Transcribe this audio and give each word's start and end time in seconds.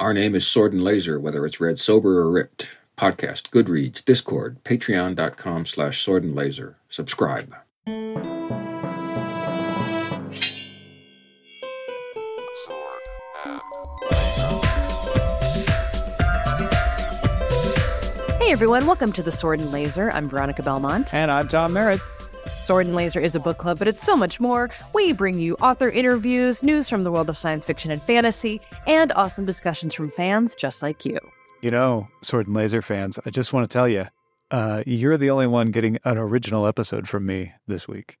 Our 0.00 0.14
name 0.14 0.34
is 0.34 0.46
Sword 0.46 0.72
and 0.72 0.82
Laser, 0.82 1.20
whether 1.20 1.44
it's 1.44 1.60
read 1.60 1.78
sober 1.78 2.20
or 2.20 2.30
ripped. 2.30 2.78
Podcast, 2.96 3.50
Goodreads, 3.50 4.02
Discord, 4.02 4.64
patreon.com 4.64 5.66
slash 5.66 6.00
sword 6.00 6.24
and 6.24 6.34
laser. 6.34 6.78
Subscribe. 6.88 7.54
Hey 18.38 18.52
everyone, 18.52 18.86
welcome 18.86 19.12
to 19.12 19.22
the 19.22 19.30
Sword 19.30 19.60
and 19.60 19.70
Laser. 19.70 20.10
I'm 20.12 20.30
Veronica 20.30 20.62
Belmont. 20.62 21.12
And 21.12 21.30
I'm 21.30 21.46
Tom 21.46 21.74
Merritt. 21.74 22.00
Sword 22.70 22.86
and 22.86 22.94
Laser 22.94 23.18
is 23.18 23.34
a 23.34 23.40
book 23.40 23.58
club, 23.58 23.80
but 23.80 23.88
it's 23.88 24.00
so 24.00 24.14
much 24.14 24.38
more. 24.38 24.70
We 24.94 25.12
bring 25.12 25.40
you 25.40 25.54
author 25.54 25.90
interviews, 25.90 26.62
news 26.62 26.88
from 26.88 27.02
the 27.02 27.10
world 27.10 27.28
of 27.28 27.36
science 27.36 27.66
fiction 27.66 27.90
and 27.90 28.00
fantasy, 28.00 28.60
and 28.86 29.10
awesome 29.16 29.44
discussions 29.44 29.92
from 29.92 30.12
fans 30.12 30.54
just 30.54 30.80
like 30.80 31.04
you. 31.04 31.18
You 31.62 31.72
know, 31.72 32.06
Sword 32.22 32.46
and 32.46 32.54
Laser 32.54 32.80
fans, 32.80 33.18
I 33.26 33.30
just 33.30 33.52
want 33.52 33.68
to 33.68 33.72
tell 33.74 33.88
you, 33.88 34.06
uh, 34.52 34.84
you're 34.86 35.16
the 35.16 35.30
only 35.30 35.48
one 35.48 35.72
getting 35.72 35.98
an 36.04 36.16
original 36.16 36.64
episode 36.64 37.08
from 37.08 37.26
me 37.26 37.50
this 37.66 37.88
week. 37.88 38.18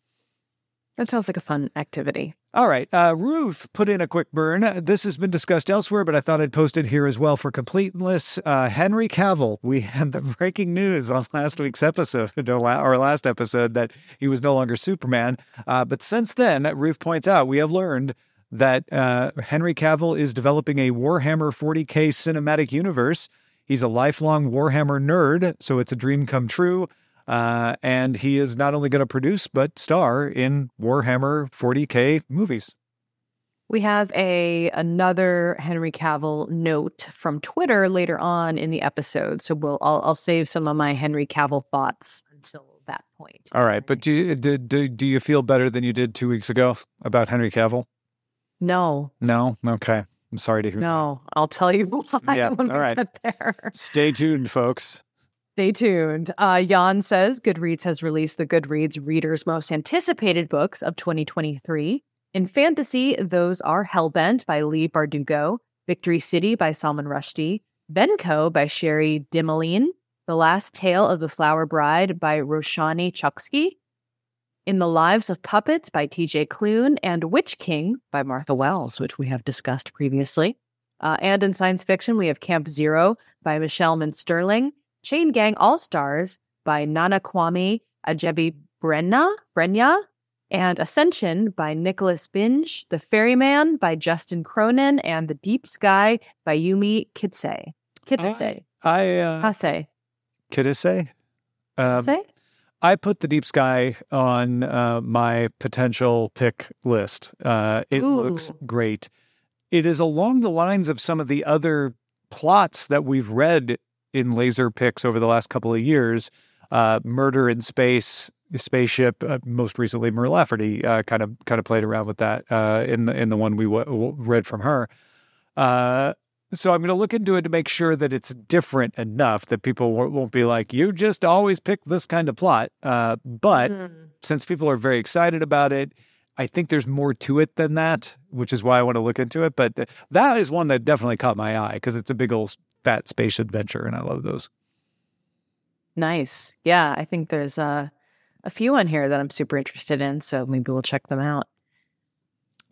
That 0.97 1.07
sounds 1.07 1.27
like 1.27 1.37
a 1.37 1.41
fun 1.41 1.71
activity. 1.75 2.35
All 2.53 2.67
right. 2.67 2.87
Uh, 2.93 3.13
Ruth 3.15 3.71
put 3.73 3.89
in 3.89 3.99
a 4.01 4.07
quick 4.07 4.31
burn. 4.31 4.83
This 4.83 5.03
has 5.03 5.17
been 5.17 5.29
discussed 5.29 5.69
elsewhere, 5.69 6.03
but 6.03 6.15
I 6.15 6.21
thought 6.21 6.41
I'd 6.41 6.53
post 6.53 6.77
it 6.77 6.87
here 6.87 7.05
as 7.05 7.19
well 7.19 7.37
for 7.37 7.51
completeness. 7.51 8.39
Uh, 8.45 8.69
Henry 8.69 9.07
Cavill, 9.07 9.57
we 9.61 9.81
had 9.81 10.11
the 10.13 10.21
breaking 10.21 10.73
news 10.73 11.11
on 11.11 11.27
last 11.33 11.59
week's 11.59 11.83
episode, 11.83 12.31
or 12.49 12.97
last 12.97 13.27
episode, 13.27 13.73
that 13.73 13.91
he 14.19 14.27
was 14.27 14.41
no 14.41 14.55
longer 14.55 14.75
Superman. 14.75 15.37
Uh, 15.67 15.83
but 15.85 16.01
since 16.01 16.33
then, 16.33 16.63
Ruth 16.75 16.99
points 16.99 17.27
out, 17.27 17.47
we 17.47 17.57
have 17.57 17.69
learned 17.69 18.15
that 18.51 18.91
uh, 18.93 19.31
Henry 19.43 19.73
Cavill 19.73 20.17
is 20.17 20.33
developing 20.33 20.79
a 20.79 20.91
Warhammer 20.91 21.51
40K 21.51 22.07
cinematic 22.09 22.71
universe. 22.71 23.27
He's 23.65 23.81
a 23.81 23.89
lifelong 23.89 24.51
Warhammer 24.51 25.03
nerd, 25.03 25.57
so 25.59 25.79
it's 25.79 25.91
a 25.91 25.97
dream 25.97 26.25
come 26.25 26.47
true. 26.47 26.87
Uh, 27.27 27.75
and 27.83 28.17
he 28.17 28.37
is 28.37 28.55
not 28.55 28.73
only 28.73 28.87
going 28.89 29.01
to 29.01 29.05
produce 29.05 29.47
but 29.47 29.77
star 29.77 30.27
in 30.27 30.69
Warhammer 30.81 31.49
40k 31.51 32.23
movies. 32.29 32.73
We 33.69 33.81
have 33.81 34.11
a 34.13 34.69
another 34.69 35.57
Henry 35.59 35.91
Cavill 35.91 36.47
note 36.49 37.01
from 37.11 37.41
Twitter 37.41 37.89
later 37.89 38.17
on 38.17 38.57
in 38.57 38.69
the 38.69 38.81
episode, 38.81 39.41
so 39.41 39.55
we'll 39.55 39.77
I'll, 39.81 40.01
I'll 40.05 40.15
save 40.15 40.47
some 40.47 40.69
of 40.69 40.77
my 40.77 40.93
Henry 40.93 41.27
Cavill 41.27 41.63
thoughts 41.69 42.23
until 42.31 42.79
that 42.85 43.03
point. 43.17 43.41
All 43.53 43.65
right, 43.65 43.85
but 43.85 43.99
do 43.99 44.09
you, 44.09 44.35
do, 44.35 44.57
do, 44.57 44.87
do 44.87 45.05
you 45.05 45.19
feel 45.19 45.41
better 45.41 45.69
than 45.69 45.83
you 45.83 45.91
did 45.91 46.15
two 46.15 46.29
weeks 46.29 46.49
ago 46.49 46.77
about 47.03 47.27
Henry 47.27 47.51
Cavill? 47.51 47.83
No, 48.61 49.11
No? 49.19 49.57
Okay. 49.67 50.05
I'm 50.31 50.37
sorry 50.37 50.63
to 50.63 50.71
hear. 50.71 50.79
no, 50.79 51.21
I'll 51.33 51.47
tell 51.49 51.73
you 51.73 51.85
why 52.23 52.35
Yeah, 52.35 52.49
when 52.49 52.69
all 52.69 52.75
we 52.77 52.81
right. 52.81 52.95
get 52.97 53.19
there. 53.23 53.55
Stay 53.73 54.11
tuned, 54.13 54.49
folks. 54.49 55.03
Stay 55.57 55.71
tuned. 55.71 56.31
Uh, 56.37 56.61
Jan 56.61 57.01
says 57.01 57.39
Goodreads 57.39 57.83
has 57.83 58.03
released 58.03 58.37
the 58.37 58.45
Goodreads 58.45 58.99
readers' 59.03 59.47
most 59.47 59.71
anticipated 59.71 60.49
books 60.49 60.83
of 60.83 60.95
2023. 60.97 62.03
In 62.35 62.45
fantasy, 62.45 63.15
those 63.15 63.59
are 63.61 63.83
Hellbent 63.83 64.45
by 64.45 64.61
Leigh 64.61 64.87
Bardugo, 64.87 65.57
Victory 65.87 66.19
City 66.19 66.53
by 66.53 66.73
Salman 66.73 67.07
Rushdie, 67.07 67.63
VenCo 67.91 68.53
by 68.53 68.67
Cherie 68.67 69.25
Dimaline, 69.31 69.87
The 70.27 70.35
Last 70.35 70.75
Tale 70.75 71.07
of 71.07 71.19
the 71.19 71.27
Flower 71.27 71.65
Bride 71.65 72.19
by 72.19 72.39
Roshani 72.39 73.11
Chokshi, 73.11 73.71
In 74.67 74.77
the 74.77 74.87
Lives 74.87 75.31
of 75.31 75.41
Puppets 75.41 75.89
by 75.89 76.05
TJ 76.05 76.49
Klune, 76.49 76.97
and 77.01 77.31
Witch 77.31 77.57
King 77.57 77.95
by 78.11 78.21
Martha 78.21 78.53
Wells, 78.53 78.99
which 78.99 79.17
we 79.17 79.25
have 79.25 79.43
discussed 79.43 79.95
previously. 79.95 80.55
Uh, 80.99 81.17
and 81.19 81.41
in 81.41 81.55
science 81.55 81.83
fiction, 81.83 82.15
we 82.15 82.27
have 82.27 82.41
Camp 82.41 82.67
Zero 82.67 83.15
by 83.41 83.57
Michelle 83.57 83.95
Min 83.95 84.13
Sterling, 84.13 84.71
Chain 85.07 85.31
Gang 85.31 85.55
All 85.55 85.77
Stars 85.77 86.37
by 86.65 86.83
Nana 86.83 87.21
Kwame 87.21 87.79
Adjei 88.05 88.53
Brenna, 88.83 89.33
Brenyah, 89.57 90.01
and 90.51 90.77
Ascension 90.79 91.51
by 91.51 91.73
Nicholas 91.73 92.27
Binge, 92.27 92.85
The 92.89 92.99
Ferryman 92.99 93.77
by 93.77 93.95
Justin 93.95 94.43
Cronin, 94.43 94.99
and 94.99 95.29
The 95.29 95.35
Deep 95.35 95.65
Sky 95.65 96.19
by 96.43 96.57
Yumi 96.57 97.07
Kitse. 97.15 97.71
Kitse. 98.05 98.59
I, 98.83 99.17
uh, 99.19 99.41
Hase. 99.49 99.85
Kitase? 100.51 101.07
Um, 101.77 102.03
Kitse? 102.03 102.25
I 102.81 102.97
put 102.97 103.21
the 103.21 103.29
Deep 103.29 103.45
Sky 103.45 103.95
on 104.11 104.63
uh, 104.63 104.99
my 104.99 105.47
potential 105.61 106.33
pick 106.35 106.67
list. 106.83 107.33
Uh, 107.41 107.85
it 107.89 108.03
looks 108.03 108.51
great. 108.65 109.07
It 109.71 109.85
is 109.85 110.01
along 110.01 110.41
the 110.41 110.49
lines 110.49 110.89
of 110.89 110.99
some 110.99 111.21
of 111.21 111.29
the 111.29 111.45
other 111.45 111.95
plots 112.29 112.87
that 112.87 113.05
we've 113.05 113.29
read 113.29 113.77
in 114.17 114.31
laser 114.31 114.71
picks 114.71 115.05
over 115.05 115.19
the 115.19 115.27
last 115.27 115.49
couple 115.49 115.73
of 115.73 115.81
years. 115.81 116.31
Uh, 116.71 116.99
Murder 117.03 117.49
in 117.49 117.61
Space, 117.61 118.29
Spaceship. 118.55 119.23
Uh, 119.23 119.39
most 119.45 119.77
recently, 119.79 120.11
Mur 120.11 120.27
Lafferty 120.27 120.83
uh, 120.83 121.03
kind 121.03 121.21
of 121.21 121.35
kind 121.45 121.59
of 121.59 121.65
played 121.65 121.83
around 121.83 122.07
with 122.07 122.17
that 122.17 122.43
uh, 122.49 122.83
in 122.87 123.05
the 123.05 123.15
in 123.19 123.29
the 123.29 123.37
one 123.37 123.55
we 123.55 123.65
w- 123.65 123.85
w- 123.85 124.15
read 124.17 124.45
from 124.45 124.61
her. 124.61 124.89
Uh, 125.55 126.13
so 126.53 126.71
I'm 126.73 126.79
going 126.79 126.87
to 126.89 126.93
look 126.93 127.13
into 127.13 127.35
it 127.35 127.41
to 127.41 127.49
make 127.49 127.67
sure 127.67 127.95
that 127.95 128.13
it's 128.13 128.33
different 128.33 128.95
enough 128.95 129.47
that 129.47 129.61
people 129.63 129.91
won't 129.93 130.11
won't 130.11 130.31
be 130.31 130.43
like, 130.45 130.73
you 130.73 130.91
just 130.91 131.25
always 131.25 131.59
pick 131.59 131.83
this 131.85 132.05
kind 132.05 132.29
of 132.29 132.35
plot. 132.35 132.71
Uh, 132.83 133.17
but 133.25 133.71
Mm. 133.71 134.09
since 134.23 134.45
people 134.45 134.69
are 134.69 134.77
very 134.77 134.97
excited 134.97 135.41
about 135.41 135.71
it, 135.73 135.91
I 136.37 136.47
think 136.47 136.69
there's 136.69 136.87
more 136.87 137.13
to 137.15 137.39
it 137.39 137.55
than 137.55 137.73
that, 137.75 138.15
which 138.29 138.53
is 138.53 138.63
why 138.63 138.79
I 138.79 138.83
want 138.83 138.95
to 138.95 139.01
look 139.01 139.19
into 139.19 139.43
it. 139.43 139.55
But 139.55 139.73
that 140.11 140.37
is 140.37 140.49
one 140.51 140.67
that 140.67 140.85
definitely 140.85 141.17
caught 141.17 141.35
my 141.35 141.57
eye 141.57 141.73
because 141.73 141.95
it's 141.95 142.09
a 142.09 142.15
big 142.15 142.31
old 142.31 142.55
fat 142.87 143.09
space 143.09 143.37
adventure, 143.37 143.85
and 143.85 143.97
I 143.97 144.01
love 144.01 144.23
those. 144.23 144.49
Nice. 145.97 146.53
Yeah, 146.63 146.95
I 146.97 147.03
think 147.03 147.27
there's 147.27 147.57
uh, 147.57 147.89
a 148.45 148.49
few 148.49 148.77
on 148.77 148.87
here 148.87 149.09
that 149.09 149.19
I'm 149.19 149.29
super 149.29 149.57
interested 149.57 150.01
in, 150.01 150.21
so 150.21 150.45
maybe 150.45 150.71
we'll 150.71 150.81
check 150.81 151.07
them 151.07 151.19
out. 151.19 151.47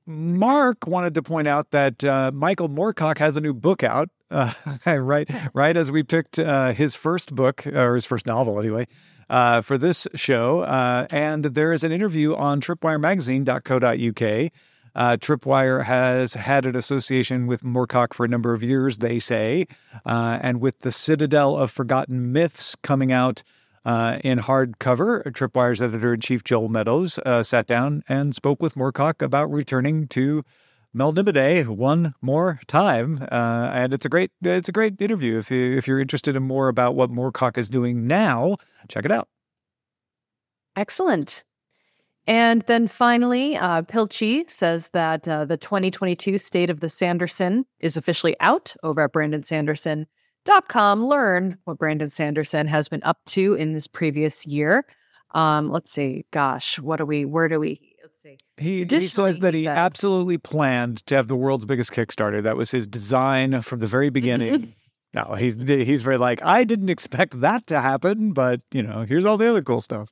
Mark 0.05 0.87
wanted 0.87 1.15
to 1.15 1.21
point 1.21 1.49
out 1.49 1.71
that 1.71 2.01
uh, 2.05 2.31
Michael 2.33 2.69
Moorcock 2.69 3.17
has 3.17 3.35
a 3.35 3.41
new 3.41 3.53
book 3.53 3.83
out. 3.83 4.07
Uh, 4.31 4.53
right, 4.85 5.29
right 5.53 5.75
as 5.75 5.91
we 5.91 6.01
picked 6.01 6.39
uh, 6.39 6.71
his 6.71 6.95
first 6.95 7.35
book 7.35 7.67
or 7.67 7.95
his 7.95 8.05
first 8.05 8.25
novel, 8.25 8.57
anyway, 8.57 8.87
uh, 9.29 9.59
for 9.59 9.77
this 9.77 10.07
show. 10.15 10.61
Uh, 10.61 11.07
and 11.09 11.43
there 11.43 11.73
is 11.73 11.83
an 11.83 11.91
interview 11.91 12.33
on 12.35 12.61
tripwiremagazine.co.uk. 12.61 14.51
Uh, 14.95 15.17
Tripwire 15.17 15.83
has 15.83 16.33
had 16.33 16.65
an 16.65 16.75
association 16.75 17.47
with 17.47 17.61
Moorcock 17.63 18.13
for 18.13 18.25
a 18.25 18.29
number 18.29 18.53
of 18.53 18.63
years, 18.63 18.99
they 18.99 19.19
say. 19.19 19.67
Uh, 20.05 20.39
and 20.41 20.61
with 20.61 20.79
the 20.79 20.91
Citadel 20.91 21.57
of 21.57 21.71
Forgotten 21.71 22.31
Myths 22.31 22.75
coming 22.81 23.11
out 23.11 23.43
uh, 23.83 24.19
in 24.23 24.39
hardcover, 24.39 25.23
Tripwire's 25.31 25.81
editor 25.81 26.13
in 26.13 26.21
chief 26.21 26.43
Joel 26.43 26.69
Meadows 26.69 27.19
uh, 27.25 27.43
sat 27.43 27.67
down 27.67 28.03
and 28.07 28.33
spoke 28.33 28.61
with 28.61 28.75
Moorcock 28.75 29.21
about 29.21 29.51
returning 29.51 30.07
to 30.07 30.43
Melniboné 30.95 31.67
one 31.67 32.15
more 32.21 32.61
time, 32.67 33.27
uh, 33.29 33.69
and 33.73 33.93
it's 33.93 34.05
a 34.05 34.09
great 34.09 34.31
it's 34.41 34.69
a 34.69 34.71
great 34.71 34.99
interview. 35.01 35.37
If 35.37 35.51
you 35.51 35.77
if 35.77 35.87
you're 35.89 35.99
interested 35.99 36.37
in 36.37 36.43
more 36.43 36.69
about 36.69 36.95
what 36.95 37.11
Moorcock 37.11 37.57
is 37.57 37.67
doing 37.67 38.07
now, 38.07 38.55
check 38.87 39.03
it 39.03 39.11
out. 39.11 39.27
Excellent. 40.77 41.43
And 42.27 42.63
then 42.63 42.87
finally, 42.87 43.55
uh, 43.55 43.83
Pilchi 43.83 44.49
says 44.49 44.89
that 44.89 45.27
uh, 45.27 45.45
the 45.45 45.57
2022 45.57 46.37
State 46.39 46.69
of 46.71 46.79
the 46.79 46.89
Sanderson 46.89 47.65
is 47.79 47.97
officially 47.97 48.35
out 48.39 48.73
over 48.81 49.01
at 49.01 49.13
BrandonSanderson.com. 49.13 51.05
Learn 51.05 51.57
what 51.65 51.77
Brandon 51.77 52.09
Sanderson 52.09 52.67
has 52.67 52.89
been 52.89 53.03
up 53.03 53.19
to 53.27 53.53
in 53.53 53.73
this 53.73 53.87
previous 53.87 54.47
year. 54.47 54.85
Um, 55.35 55.69
let's 55.69 55.91
see. 55.91 56.25
Gosh, 56.31 56.79
what 56.79 56.97
do 56.97 57.05
we? 57.05 57.25
Where 57.25 57.47
do 57.47 57.59
we? 57.59 57.79
Let's 58.01 58.21
see. 58.21 58.37
He, 58.57 58.85
he 58.85 59.07
says 59.07 59.37
that 59.39 59.53
he, 59.53 59.65
says, 59.65 59.77
absolutely 59.77 60.39
planned 60.39 61.05
to 61.07 61.15
have 61.15 61.27
the 61.27 61.35
world's 61.35 61.65
biggest 61.65 61.91
Kickstarter. 61.91 62.41
That 62.41 62.57
was 62.57 62.71
his 62.71 62.87
design 62.87 63.61
from 63.61 63.79
the 63.79 63.87
very 63.87 64.09
beginning. 64.09 64.73
no, 65.13 65.35
he's 65.37 65.55
he's 65.61 66.01
very 66.01 66.17
like 66.17 66.41
I 66.41 66.63
didn't 66.63 66.89
expect 66.89 67.39
that 67.41 67.67
to 67.67 67.81
happen, 67.81 68.31
but 68.31 68.61
you 68.71 68.81
know, 68.81 69.01
here's 69.01 69.25
all 69.25 69.37
the 69.37 69.47
other 69.47 69.61
cool 69.61 69.81
stuff 69.81 70.09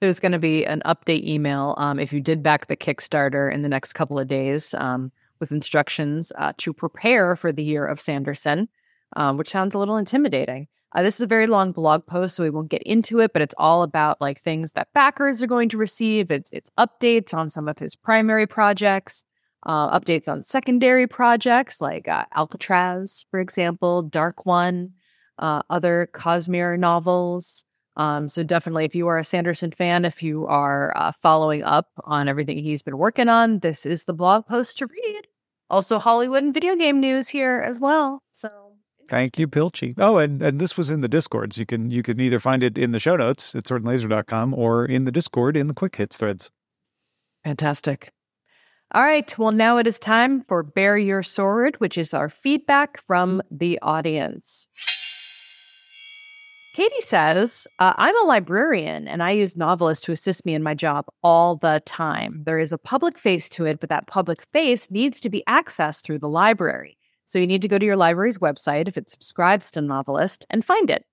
there's 0.00 0.20
going 0.20 0.32
to 0.32 0.38
be 0.38 0.66
an 0.66 0.82
update 0.84 1.24
email 1.24 1.74
um, 1.78 1.98
if 1.98 2.12
you 2.12 2.20
did 2.20 2.42
back 2.42 2.66
the 2.66 2.76
Kickstarter 2.76 3.52
in 3.52 3.62
the 3.62 3.68
next 3.68 3.94
couple 3.94 4.18
of 4.18 4.28
days 4.28 4.74
um, 4.74 5.10
with 5.40 5.52
instructions 5.52 6.32
uh, 6.36 6.52
to 6.58 6.72
prepare 6.72 7.36
for 7.36 7.52
the 7.52 7.62
year 7.62 7.86
of 7.86 8.00
Sanderson, 8.00 8.68
um, 9.16 9.36
which 9.36 9.48
sounds 9.48 9.74
a 9.74 9.78
little 9.78 9.96
intimidating. 9.96 10.68
Uh, 10.94 11.02
this 11.02 11.16
is 11.16 11.22
a 11.22 11.26
very 11.26 11.46
long 11.46 11.72
blog 11.72 12.06
post, 12.06 12.36
so 12.36 12.42
we 12.42 12.50
won't 12.50 12.70
get 12.70 12.82
into 12.84 13.20
it, 13.20 13.32
but 13.32 13.42
it's 13.42 13.54
all 13.58 13.82
about 13.82 14.20
like 14.20 14.40
things 14.40 14.72
that 14.72 14.88
backers 14.94 15.42
are 15.42 15.46
going 15.46 15.68
to 15.68 15.76
receive. 15.76 16.30
It's 16.30 16.50
it's 16.52 16.70
updates 16.78 17.34
on 17.34 17.50
some 17.50 17.68
of 17.68 17.78
his 17.78 17.96
primary 17.96 18.46
projects, 18.46 19.24
uh, 19.64 19.98
updates 19.98 20.28
on 20.28 20.42
secondary 20.42 21.06
projects 21.06 21.80
like 21.80 22.08
uh, 22.08 22.24
Alcatraz, 22.34 23.26
for 23.30 23.40
example, 23.40 24.02
Dark 24.02 24.46
One, 24.46 24.92
uh, 25.38 25.62
other 25.68 26.08
Cosmere 26.14 26.78
novels. 26.78 27.64
Um, 27.96 28.28
so 28.28 28.42
definitely, 28.42 28.84
if 28.84 28.94
you 28.94 29.08
are 29.08 29.18
a 29.18 29.24
Sanderson 29.24 29.70
fan, 29.70 30.04
if 30.04 30.22
you 30.22 30.46
are 30.46 30.92
uh, 30.96 31.12
following 31.22 31.64
up 31.64 31.88
on 32.04 32.28
everything 32.28 32.58
he's 32.58 32.82
been 32.82 32.98
working 32.98 33.28
on, 33.28 33.60
this 33.60 33.86
is 33.86 34.04
the 34.04 34.12
blog 34.12 34.46
post 34.46 34.78
to 34.78 34.86
read. 34.86 35.22
Also, 35.70 35.98
Hollywood 35.98 36.42
and 36.42 36.54
video 36.54 36.76
game 36.76 37.00
news 37.00 37.28
here 37.28 37.62
as 37.66 37.80
well. 37.80 38.22
So 38.32 38.50
thank 39.08 39.38
you, 39.38 39.48
Pilchi. 39.48 39.94
Oh, 39.98 40.18
and, 40.18 40.40
and 40.42 40.60
this 40.60 40.76
was 40.76 40.90
in 40.90 41.00
the 41.00 41.08
Discords. 41.08 41.58
You 41.58 41.66
can 41.66 41.90
you 41.90 42.02
can 42.02 42.20
either 42.20 42.38
find 42.38 42.62
it 42.62 42.76
in 42.76 42.92
the 42.92 43.00
show 43.00 43.16
notes 43.16 43.54
at 43.54 43.64
swordandlaser.com 43.64 44.54
or 44.54 44.84
in 44.84 45.04
the 45.04 45.12
Discord 45.12 45.56
in 45.56 45.66
the 45.66 45.74
quick 45.74 45.96
hits 45.96 46.18
threads. 46.18 46.50
Fantastic. 47.44 48.12
All 48.92 49.02
right. 49.02 49.36
Well, 49.36 49.52
now 49.52 49.78
it 49.78 49.86
is 49.86 49.98
time 49.98 50.42
for 50.42 50.62
Bear 50.62 50.96
Your 50.96 51.22
Sword, 51.22 51.76
which 51.80 51.98
is 51.98 52.14
our 52.14 52.28
feedback 52.28 53.02
from 53.06 53.42
the 53.50 53.78
audience. 53.82 54.68
Katie 56.76 57.00
says, 57.00 57.66
uh, 57.78 57.94
I'm 57.96 58.22
a 58.22 58.28
librarian 58.28 59.08
and 59.08 59.22
I 59.22 59.30
use 59.30 59.56
novelists 59.56 60.04
to 60.04 60.12
assist 60.12 60.44
me 60.44 60.52
in 60.52 60.62
my 60.62 60.74
job 60.74 61.06
all 61.22 61.56
the 61.56 61.80
time. 61.86 62.42
There 62.44 62.58
is 62.58 62.70
a 62.70 62.76
public 62.76 63.16
face 63.16 63.48
to 63.48 63.64
it, 63.64 63.80
but 63.80 63.88
that 63.88 64.06
public 64.08 64.42
face 64.52 64.90
needs 64.90 65.18
to 65.20 65.30
be 65.30 65.42
accessed 65.48 66.02
through 66.02 66.18
the 66.18 66.28
library. 66.28 66.98
So 67.24 67.38
you 67.38 67.46
need 67.46 67.62
to 67.62 67.68
go 67.68 67.78
to 67.78 67.86
your 67.86 67.96
library's 67.96 68.36
website 68.36 68.88
if 68.88 68.98
it 68.98 69.08
subscribes 69.08 69.70
to 69.70 69.80
Novelist 69.80 70.44
and 70.50 70.62
find 70.62 70.90
it. 70.90 71.06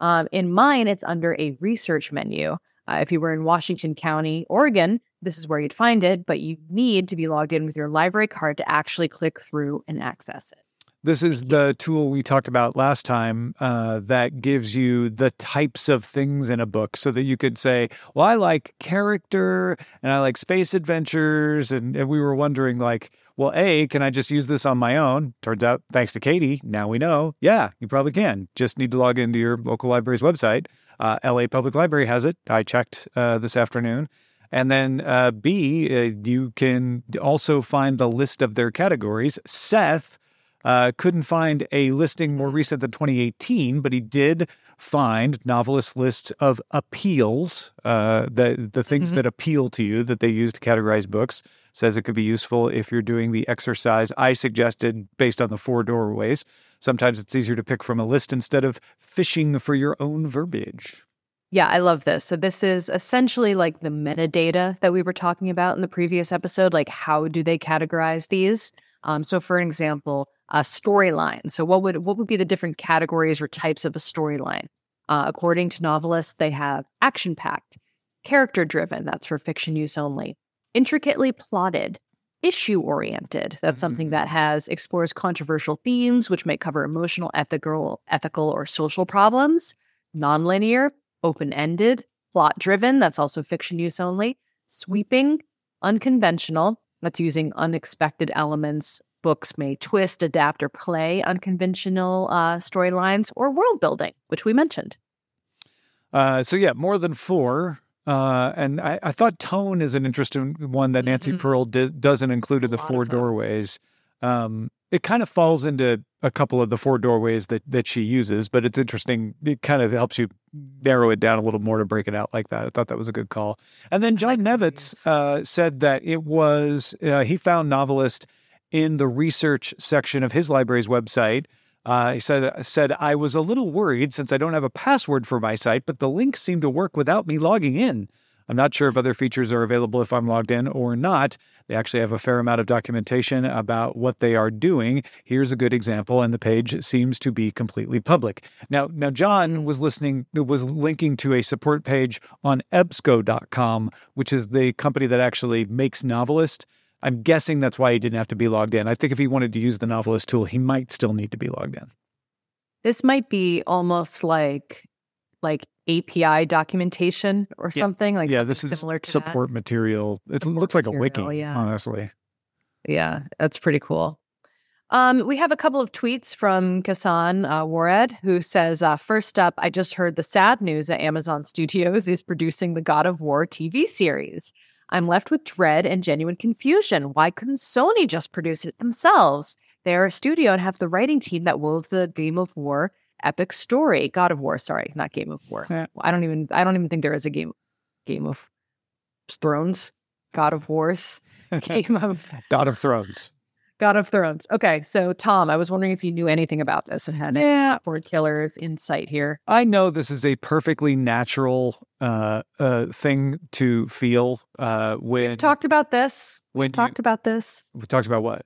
Um, 0.00 0.26
in 0.32 0.50
mine, 0.50 0.88
it's 0.88 1.04
under 1.04 1.36
a 1.38 1.54
research 1.60 2.12
menu. 2.12 2.56
Uh, 2.88 3.00
if 3.02 3.12
you 3.12 3.20
were 3.20 3.34
in 3.34 3.44
Washington 3.44 3.94
County, 3.94 4.46
Oregon, 4.48 5.02
this 5.20 5.36
is 5.36 5.46
where 5.46 5.60
you'd 5.60 5.74
find 5.74 6.02
it, 6.02 6.24
but 6.24 6.40
you 6.40 6.56
need 6.70 7.10
to 7.10 7.16
be 7.16 7.28
logged 7.28 7.52
in 7.52 7.66
with 7.66 7.76
your 7.76 7.90
library 7.90 8.26
card 8.26 8.56
to 8.56 8.72
actually 8.72 9.08
click 9.08 9.38
through 9.42 9.84
and 9.86 10.02
access 10.02 10.50
it. 10.52 10.64
This 11.02 11.22
is 11.22 11.44
the 11.44 11.74
tool 11.78 12.10
we 12.10 12.22
talked 12.22 12.46
about 12.46 12.76
last 12.76 13.06
time 13.06 13.54
uh, 13.58 14.00
that 14.00 14.42
gives 14.42 14.76
you 14.76 15.08
the 15.08 15.30
types 15.30 15.88
of 15.88 16.04
things 16.04 16.50
in 16.50 16.60
a 16.60 16.66
book 16.66 16.94
so 16.94 17.10
that 17.12 17.22
you 17.22 17.38
could 17.38 17.56
say, 17.56 17.88
well, 18.14 18.26
I 18.26 18.34
like 18.34 18.74
character 18.80 19.78
and 20.02 20.12
I 20.12 20.20
like 20.20 20.36
space 20.36 20.74
adventures. 20.74 21.72
And, 21.72 21.96
and 21.96 22.06
we 22.06 22.20
were 22.20 22.34
wondering, 22.34 22.76
like, 22.76 23.12
well, 23.38 23.50
A, 23.54 23.86
can 23.86 24.02
I 24.02 24.10
just 24.10 24.30
use 24.30 24.46
this 24.46 24.66
on 24.66 24.76
my 24.76 24.98
own? 24.98 25.32
Turns 25.40 25.64
out, 25.64 25.82
thanks 25.90 26.12
to 26.12 26.20
Katie, 26.20 26.60
now 26.62 26.86
we 26.86 26.98
know, 26.98 27.34
yeah, 27.40 27.70
you 27.80 27.88
probably 27.88 28.12
can. 28.12 28.48
Just 28.54 28.78
need 28.78 28.90
to 28.90 28.98
log 28.98 29.18
into 29.18 29.38
your 29.38 29.56
local 29.56 29.88
library's 29.88 30.20
website. 30.20 30.66
Uh, 30.98 31.18
LA 31.24 31.46
Public 31.46 31.74
Library 31.74 32.04
has 32.04 32.26
it. 32.26 32.36
I 32.46 32.62
checked 32.62 33.08
uh, 33.16 33.38
this 33.38 33.56
afternoon. 33.56 34.10
And 34.52 34.70
then 34.70 35.00
uh, 35.00 35.30
B, 35.30 35.88
uh, 35.88 36.12
you 36.22 36.52
can 36.56 37.04
also 37.22 37.62
find 37.62 37.96
the 37.96 38.08
list 38.08 38.42
of 38.42 38.54
their 38.54 38.70
categories. 38.70 39.38
Seth 39.46 40.18
uh, 40.64 40.92
couldn't 40.96 41.22
find 41.22 41.66
a 41.72 41.90
listing 41.92 42.36
more 42.36 42.50
recent 42.50 42.80
than 42.80 42.90
2018, 42.90 43.80
but 43.80 43.92
he 43.92 44.00
did 44.00 44.48
find 44.76 45.38
novelist 45.44 45.96
lists 45.96 46.30
of 46.32 46.60
appeals, 46.70 47.72
uh, 47.84 48.26
the 48.30 48.68
the 48.72 48.84
things 48.84 49.08
mm-hmm. 49.08 49.16
that 49.16 49.26
appeal 49.26 49.68
to 49.70 49.82
you 49.82 50.02
that 50.02 50.20
they 50.20 50.28
use 50.28 50.52
to 50.52 50.60
categorize 50.60 51.08
books. 51.08 51.42
Says 51.72 51.96
it 51.96 52.02
could 52.02 52.16
be 52.16 52.22
useful 52.22 52.68
if 52.68 52.90
you're 52.90 53.00
doing 53.00 53.30
the 53.30 53.46
exercise 53.46 54.10
I 54.18 54.32
suggested 54.32 55.08
based 55.18 55.40
on 55.40 55.50
the 55.50 55.56
four 55.56 55.82
doorways. 55.84 56.44
Sometimes 56.80 57.20
it's 57.20 57.34
easier 57.34 57.54
to 57.54 57.62
pick 57.62 57.84
from 57.84 58.00
a 58.00 58.06
list 58.06 58.32
instead 58.32 58.64
of 58.64 58.80
fishing 58.98 59.58
for 59.58 59.74
your 59.74 59.96
own 60.00 60.26
verbiage. 60.26 61.04
Yeah, 61.52 61.66
I 61.66 61.78
love 61.78 62.04
this. 62.04 62.24
So, 62.24 62.36
this 62.36 62.62
is 62.62 62.88
essentially 62.88 63.54
like 63.54 63.80
the 63.80 63.88
metadata 63.88 64.78
that 64.80 64.92
we 64.92 65.02
were 65.02 65.12
talking 65.12 65.50
about 65.50 65.76
in 65.76 65.82
the 65.82 65.88
previous 65.88 66.32
episode. 66.32 66.72
Like, 66.72 66.88
how 66.88 67.28
do 67.28 67.42
they 67.42 67.58
categorize 67.58 68.28
these? 68.28 68.72
Um, 69.02 69.22
so, 69.22 69.40
for 69.40 69.58
example, 69.58 70.28
a 70.50 70.60
storyline. 70.60 71.50
So, 71.50 71.64
what 71.64 71.82
would 71.82 71.98
what 71.98 72.16
would 72.16 72.26
be 72.26 72.36
the 72.36 72.44
different 72.44 72.76
categories 72.76 73.40
or 73.40 73.48
types 73.48 73.84
of 73.84 73.96
a 73.96 73.98
storyline? 73.98 74.66
Uh, 75.08 75.24
according 75.26 75.70
to 75.70 75.82
novelists, 75.82 76.34
they 76.34 76.50
have 76.50 76.84
action 77.00 77.34
packed, 77.34 77.78
character 78.24 78.64
driven. 78.64 79.04
That's 79.04 79.26
for 79.26 79.38
fiction 79.38 79.76
use 79.76 79.98
only. 79.98 80.36
Intricately 80.72 81.32
plotted, 81.32 81.98
issue 82.42 82.80
oriented. 82.80 83.58
That's 83.60 83.80
something 83.80 84.06
mm-hmm. 84.06 84.12
that 84.12 84.28
has 84.28 84.68
explores 84.68 85.12
controversial 85.12 85.80
themes, 85.84 86.30
which 86.30 86.46
may 86.46 86.56
cover 86.56 86.84
emotional, 86.84 87.30
ethical, 87.34 88.02
ethical, 88.08 88.48
or 88.50 88.66
social 88.66 89.04
problems. 89.04 89.74
Nonlinear, 90.16 90.90
open 91.22 91.52
ended, 91.52 92.04
plot 92.32 92.58
driven. 92.58 92.98
That's 92.98 93.18
also 93.18 93.42
fiction 93.42 93.78
use 93.78 94.00
only. 94.00 94.38
Sweeping, 94.66 95.40
unconventional. 95.82 96.80
That's 97.02 97.20
using 97.20 97.52
unexpected 97.54 98.30
elements 98.34 99.00
books 99.22 99.56
may 99.58 99.76
twist, 99.76 100.22
adapt, 100.22 100.62
or 100.62 100.68
play 100.68 101.22
unconventional 101.22 102.28
uh, 102.30 102.56
storylines 102.56 103.32
or 103.36 103.50
world 103.50 103.80
building, 103.80 104.12
which 104.28 104.44
we 104.44 104.52
mentioned. 104.52 104.96
Uh, 106.12 106.42
so, 106.42 106.56
yeah, 106.56 106.72
more 106.74 106.98
than 106.98 107.14
four. 107.14 107.80
Uh, 108.06 108.52
and 108.56 108.80
I, 108.80 108.98
I, 109.02 109.12
thought 109.12 109.38
tone 109.38 109.82
is 109.82 109.94
an 109.94 110.06
interesting 110.06 110.54
one 110.58 110.92
that 110.92 111.04
Nancy 111.04 111.30
mm-hmm. 111.32 111.38
Pearl 111.38 111.64
di- 111.66 111.90
doesn't 111.90 112.30
include 112.30 112.64
in 112.64 112.70
the 112.70 112.78
four 112.78 113.04
doorways. 113.04 113.78
Um, 114.22 114.70
it 114.90 115.02
kind 115.02 115.22
of 115.22 115.28
falls 115.28 115.64
into 115.64 116.02
a 116.22 116.30
couple 116.30 116.60
of 116.60 116.68
the 116.68 116.76
four 116.76 116.98
doorways 116.98 117.46
that, 117.46 117.62
that 117.66 117.86
she 117.86 118.02
uses, 118.02 118.48
but 118.48 118.64
it's 118.64 118.78
interesting. 118.78 119.34
It 119.44 119.62
kind 119.62 119.82
of 119.82 119.92
helps 119.92 120.18
you 120.18 120.28
narrow 120.82 121.10
it 121.10 121.20
down 121.20 121.38
a 121.38 121.42
little 121.42 121.60
more 121.60 121.78
to 121.78 121.84
break 121.84 122.08
it 122.08 122.14
out 122.14 122.30
like 122.34 122.48
that. 122.48 122.66
I 122.66 122.70
thought 122.70 122.88
that 122.88 122.98
was 122.98 123.08
a 123.08 123.12
good 123.12 123.28
call. 123.28 123.58
And 123.90 124.02
then 124.02 124.16
John 124.16 124.38
Nevitz 124.38 125.06
uh, 125.06 125.44
said 125.44 125.80
that 125.80 126.02
it 126.04 126.24
was, 126.24 126.94
uh, 127.02 127.24
he 127.24 127.36
found 127.36 127.70
novelist 127.70 128.26
in 128.70 128.96
the 128.96 129.08
research 129.08 129.74
section 129.78 130.22
of 130.22 130.32
his 130.32 130.50
library's 130.50 130.88
website. 130.88 131.46
Uh, 131.86 132.14
he 132.14 132.20
said, 132.20 132.66
said, 132.66 132.92
I 133.00 133.14
was 133.14 133.34
a 133.34 133.40
little 133.40 133.70
worried 133.70 134.12
since 134.12 134.32
I 134.32 134.36
don't 134.36 134.52
have 134.52 134.64
a 134.64 134.70
password 134.70 135.26
for 135.26 135.40
my 135.40 135.54
site, 135.54 135.86
but 135.86 135.98
the 135.98 136.10
links 136.10 136.42
seem 136.42 136.60
to 136.60 136.68
work 136.68 136.96
without 136.96 137.26
me 137.26 137.38
logging 137.38 137.76
in. 137.76 138.08
I'm 138.50 138.56
not 138.56 138.74
sure 138.74 138.88
if 138.88 138.96
other 138.96 139.14
features 139.14 139.52
are 139.52 139.62
available 139.62 140.02
if 140.02 140.12
I'm 140.12 140.26
logged 140.26 140.50
in 140.50 140.66
or 140.66 140.96
not. 140.96 141.36
They 141.68 141.76
actually 141.76 142.00
have 142.00 142.10
a 142.10 142.18
fair 142.18 142.40
amount 142.40 142.60
of 142.60 142.66
documentation 142.66 143.44
about 143.44 143.96
what 143.96 144.18
they 144.18 144.34
are 144.34 144.50
doing. 144.50 145.04
Here's 145.22 145.52
a 145.52 145.56
good 145.56 145.72
example, 145.72 146.20
and 146.20 146.34
the 146.34 146.38
page 146.38 146.82
seems 146.84 147.20
to 147.20 147.30
be 147.30 147.52
completely 147.52 148.00
public. 148.00 148.44
Now, 148.68 148.88
now 148.92 149.10
John 149.10 149.64
was 149.64 149.80
listening, 149.80 150.26
was 150.34 150.64
linking 150.64 151.16
to 151.18 151.32
a 151.34 151.42
support 151.42 151.84
page 151.84 152.20
on 152.42 152.60
EBSCO.com, 152.72 153.90
which 154.14 154.32
is 154.32 154.48
the 154.48 154.72
company 154.72 155.06
that 155.06 155.20
actually 155.20 155.64
makes 155.66 156.02
Novelist. 156.02 156.66
I'm 157.04 157.22
guessing 157.22 157.60
that's 157.60 157.78
why 157.78 157.92
he 157.92 158.00
didn't 158.00 158.18
have 158.18 158.28
to 158.28 158.36
be 158.36 158.48
logged 158.48 158.74
in. 158.74 158.88
I 158.88 158.96
think 158.96 159.12
if 159.12 159.18
he 159.18 159.28
wanted 159.28 159.52
to 159.52 159.60
use 159.60 159.78
the 159.78 159.86
Novelist 159.86 160.28
tool, 160.28 160.44
he 160.44 160.58
might 160.58 160.90
still 160.90 161.12
need 161.12 161.30
to 161.30 161.38
be 161.38 161.46
logged 161.46 161.76
in. 161.76 161.86
This 162.82 163.04
might 163.04 163.30
be 163.30 163.62
almost 163.68 164.24
like 164.24 164.88
like 165.40 165.66
API 165.98 166.46
documentation 166.46 167.46
or 167.58 167.70
Yeah. 167.74 167.82
something 167.82 168.14
like 168.14 168.30
yeah, 168.30 168.42
this 168.44 168.62
is 168.64 168.78
similar 168.78 168.98
to 168.98 169.10
support 169.10 169.50
material. 169.50 170.20
It 170.30 170.42
Support 170.42 170.56
looks 170.56 170.74
like 170.74 170.86
a 170.86 170.90
wiki, 170.90 171.22
yeah. 171.38 171.56
honestly. 171.56 172.10
Yeah, 172.88 173.20
that's 173.38 173.58
pretty 173.58 173.80
cool. 173.80 174.18
Um, 174.90 175.24
we 175.26 175.36
have 175.36 175.52
a 175.52 175.56
couple 175.56 175.80
of 175.80 175.92
tweets 175.92 176.34
from 176.34 176.82
Kasan 176.82 177.44
uh, 177.44 177.64
Wared, 177.64 178.12
who 178.22 178.42
says, 178.42 178.82
uh, 178.82 178.96
First 178.96 179.38
up, 179.38 179.54
I 179.58 179.70
just 179.70 179.94
heard 179.94 180.16
the 180.16 180.22
sad 180.24 180.60
news 180.60 180.88
that 180.88 181.00
Amazon 181.00 181.44
Studios 181.44 182.08
is 182.08 182.22
producing 182.24 182.74
the 182.74 182.80
God 182.80 183.06
of 183.06 183.20
War 183.20 183.46
TV 183.46 183.86
series. 183.86 184.52
I'm 184.88 185.06
left 185.06 185.30
with 185.30 185.44
dread 185.44 185.86
and 185.86 186.02
genuine 186.02 186.34
confusion. 186.34 187.12
Why 187.12 187.30
couldn't 187.30 187.58
Sony 187.58 188.08
just 188.08 188.32
produce 188.32 188.64
it 188.64 188.76
themselves? 188.80 189.56
They 189.84 189.94
are 189.94 190.06
a 190.06 190.10
studio 190.10 190.50
and 190.52 190.60
have 190.60 190.78
the 190.78 190.88
writing 190.88 191.20
team 191.20 191.44
that 191.44 191.60
wove 191.60 191.88
the 191.90 192.08
Game 192.12 192.36
of 192.38 192.50
War 192.56 192.90
epic 193.24 193.52
story. 193.52 194.08
God 194.08 194.30
of 194.30 194.40
War, 194.40 194.58
sorry, 194.58 194.92
not 194.94 195.12
Game 195.12 195.30
of 195.30 195.40
War. 195.50 195.66
Yeah. 195.70 195.86
I 196.00 196.10
don't 196.10 196.24
even 196.24 196.48
I 196.50 196.64
don't 196.64 196.74
even 196.74 196.88
think 196.88 197.02
there 197.02 197.12
is 197.12 197.26
a 197.26 197.30
game 197.30 197.52
Game 198.06 198.26
of 198.26 198.48
Thrones, 199.40 199.92
God 200.34 200.52
of 200.52 200.68
Wars, 200.68 201.20
Game 201.60 201.96
of 201.96 202.30
God 202.50 202.68
of 202.68 202.78
Thrones. 202.78 203.32
God 203.78 203.96
of 203.96 204.08
Thrones. 204.08 204.46
Okay, 204.50 204.82
so 204.82 205.14
Tom, 205.14 205.48
I 205.48 205.56
was 205.56 205.70
wondering 205.70 205.92
if 205.92 206.04
you 206.04 206.12
knew 206.12 206.28
anything 206.28 206.60
about 206.60 206.86
this 206.86 207.08
and 207.08 207.16
had 207.16 207.34
any 207.34 207.40
Yeah, 207.46 207.78
Cord 207.82 208.04
Killers 208.04 208.58
insight 208.58 209.08
here. 209.08 209.40
I 209.48 209.64
know 209.64 209.88
this 209.88 210.10
is 210.10 210.24
a 210.24 210.36
perfectly 210.36 210.96
natural 210.96 211.78
uh, 211.98 212.42
uh, 212.58 212.86
thing 212.86 213.38
to 213.52 213.88
feel 213.88 214.42
uh, 214.58 214.96
when 214.96 215.30
We've 215.30 215.38
talked 215.38 215.64
about 215.64 215.90
this. 215.90 216.42
when 216.52 216.72
talked 216.72 216.98
about 216.98 217.24
this. 217.24 217.70
you, 217.74 217.80
we 217.80 217.86
talked 217.86 218.06
about 218.06 218.22
what? 218.22 218.44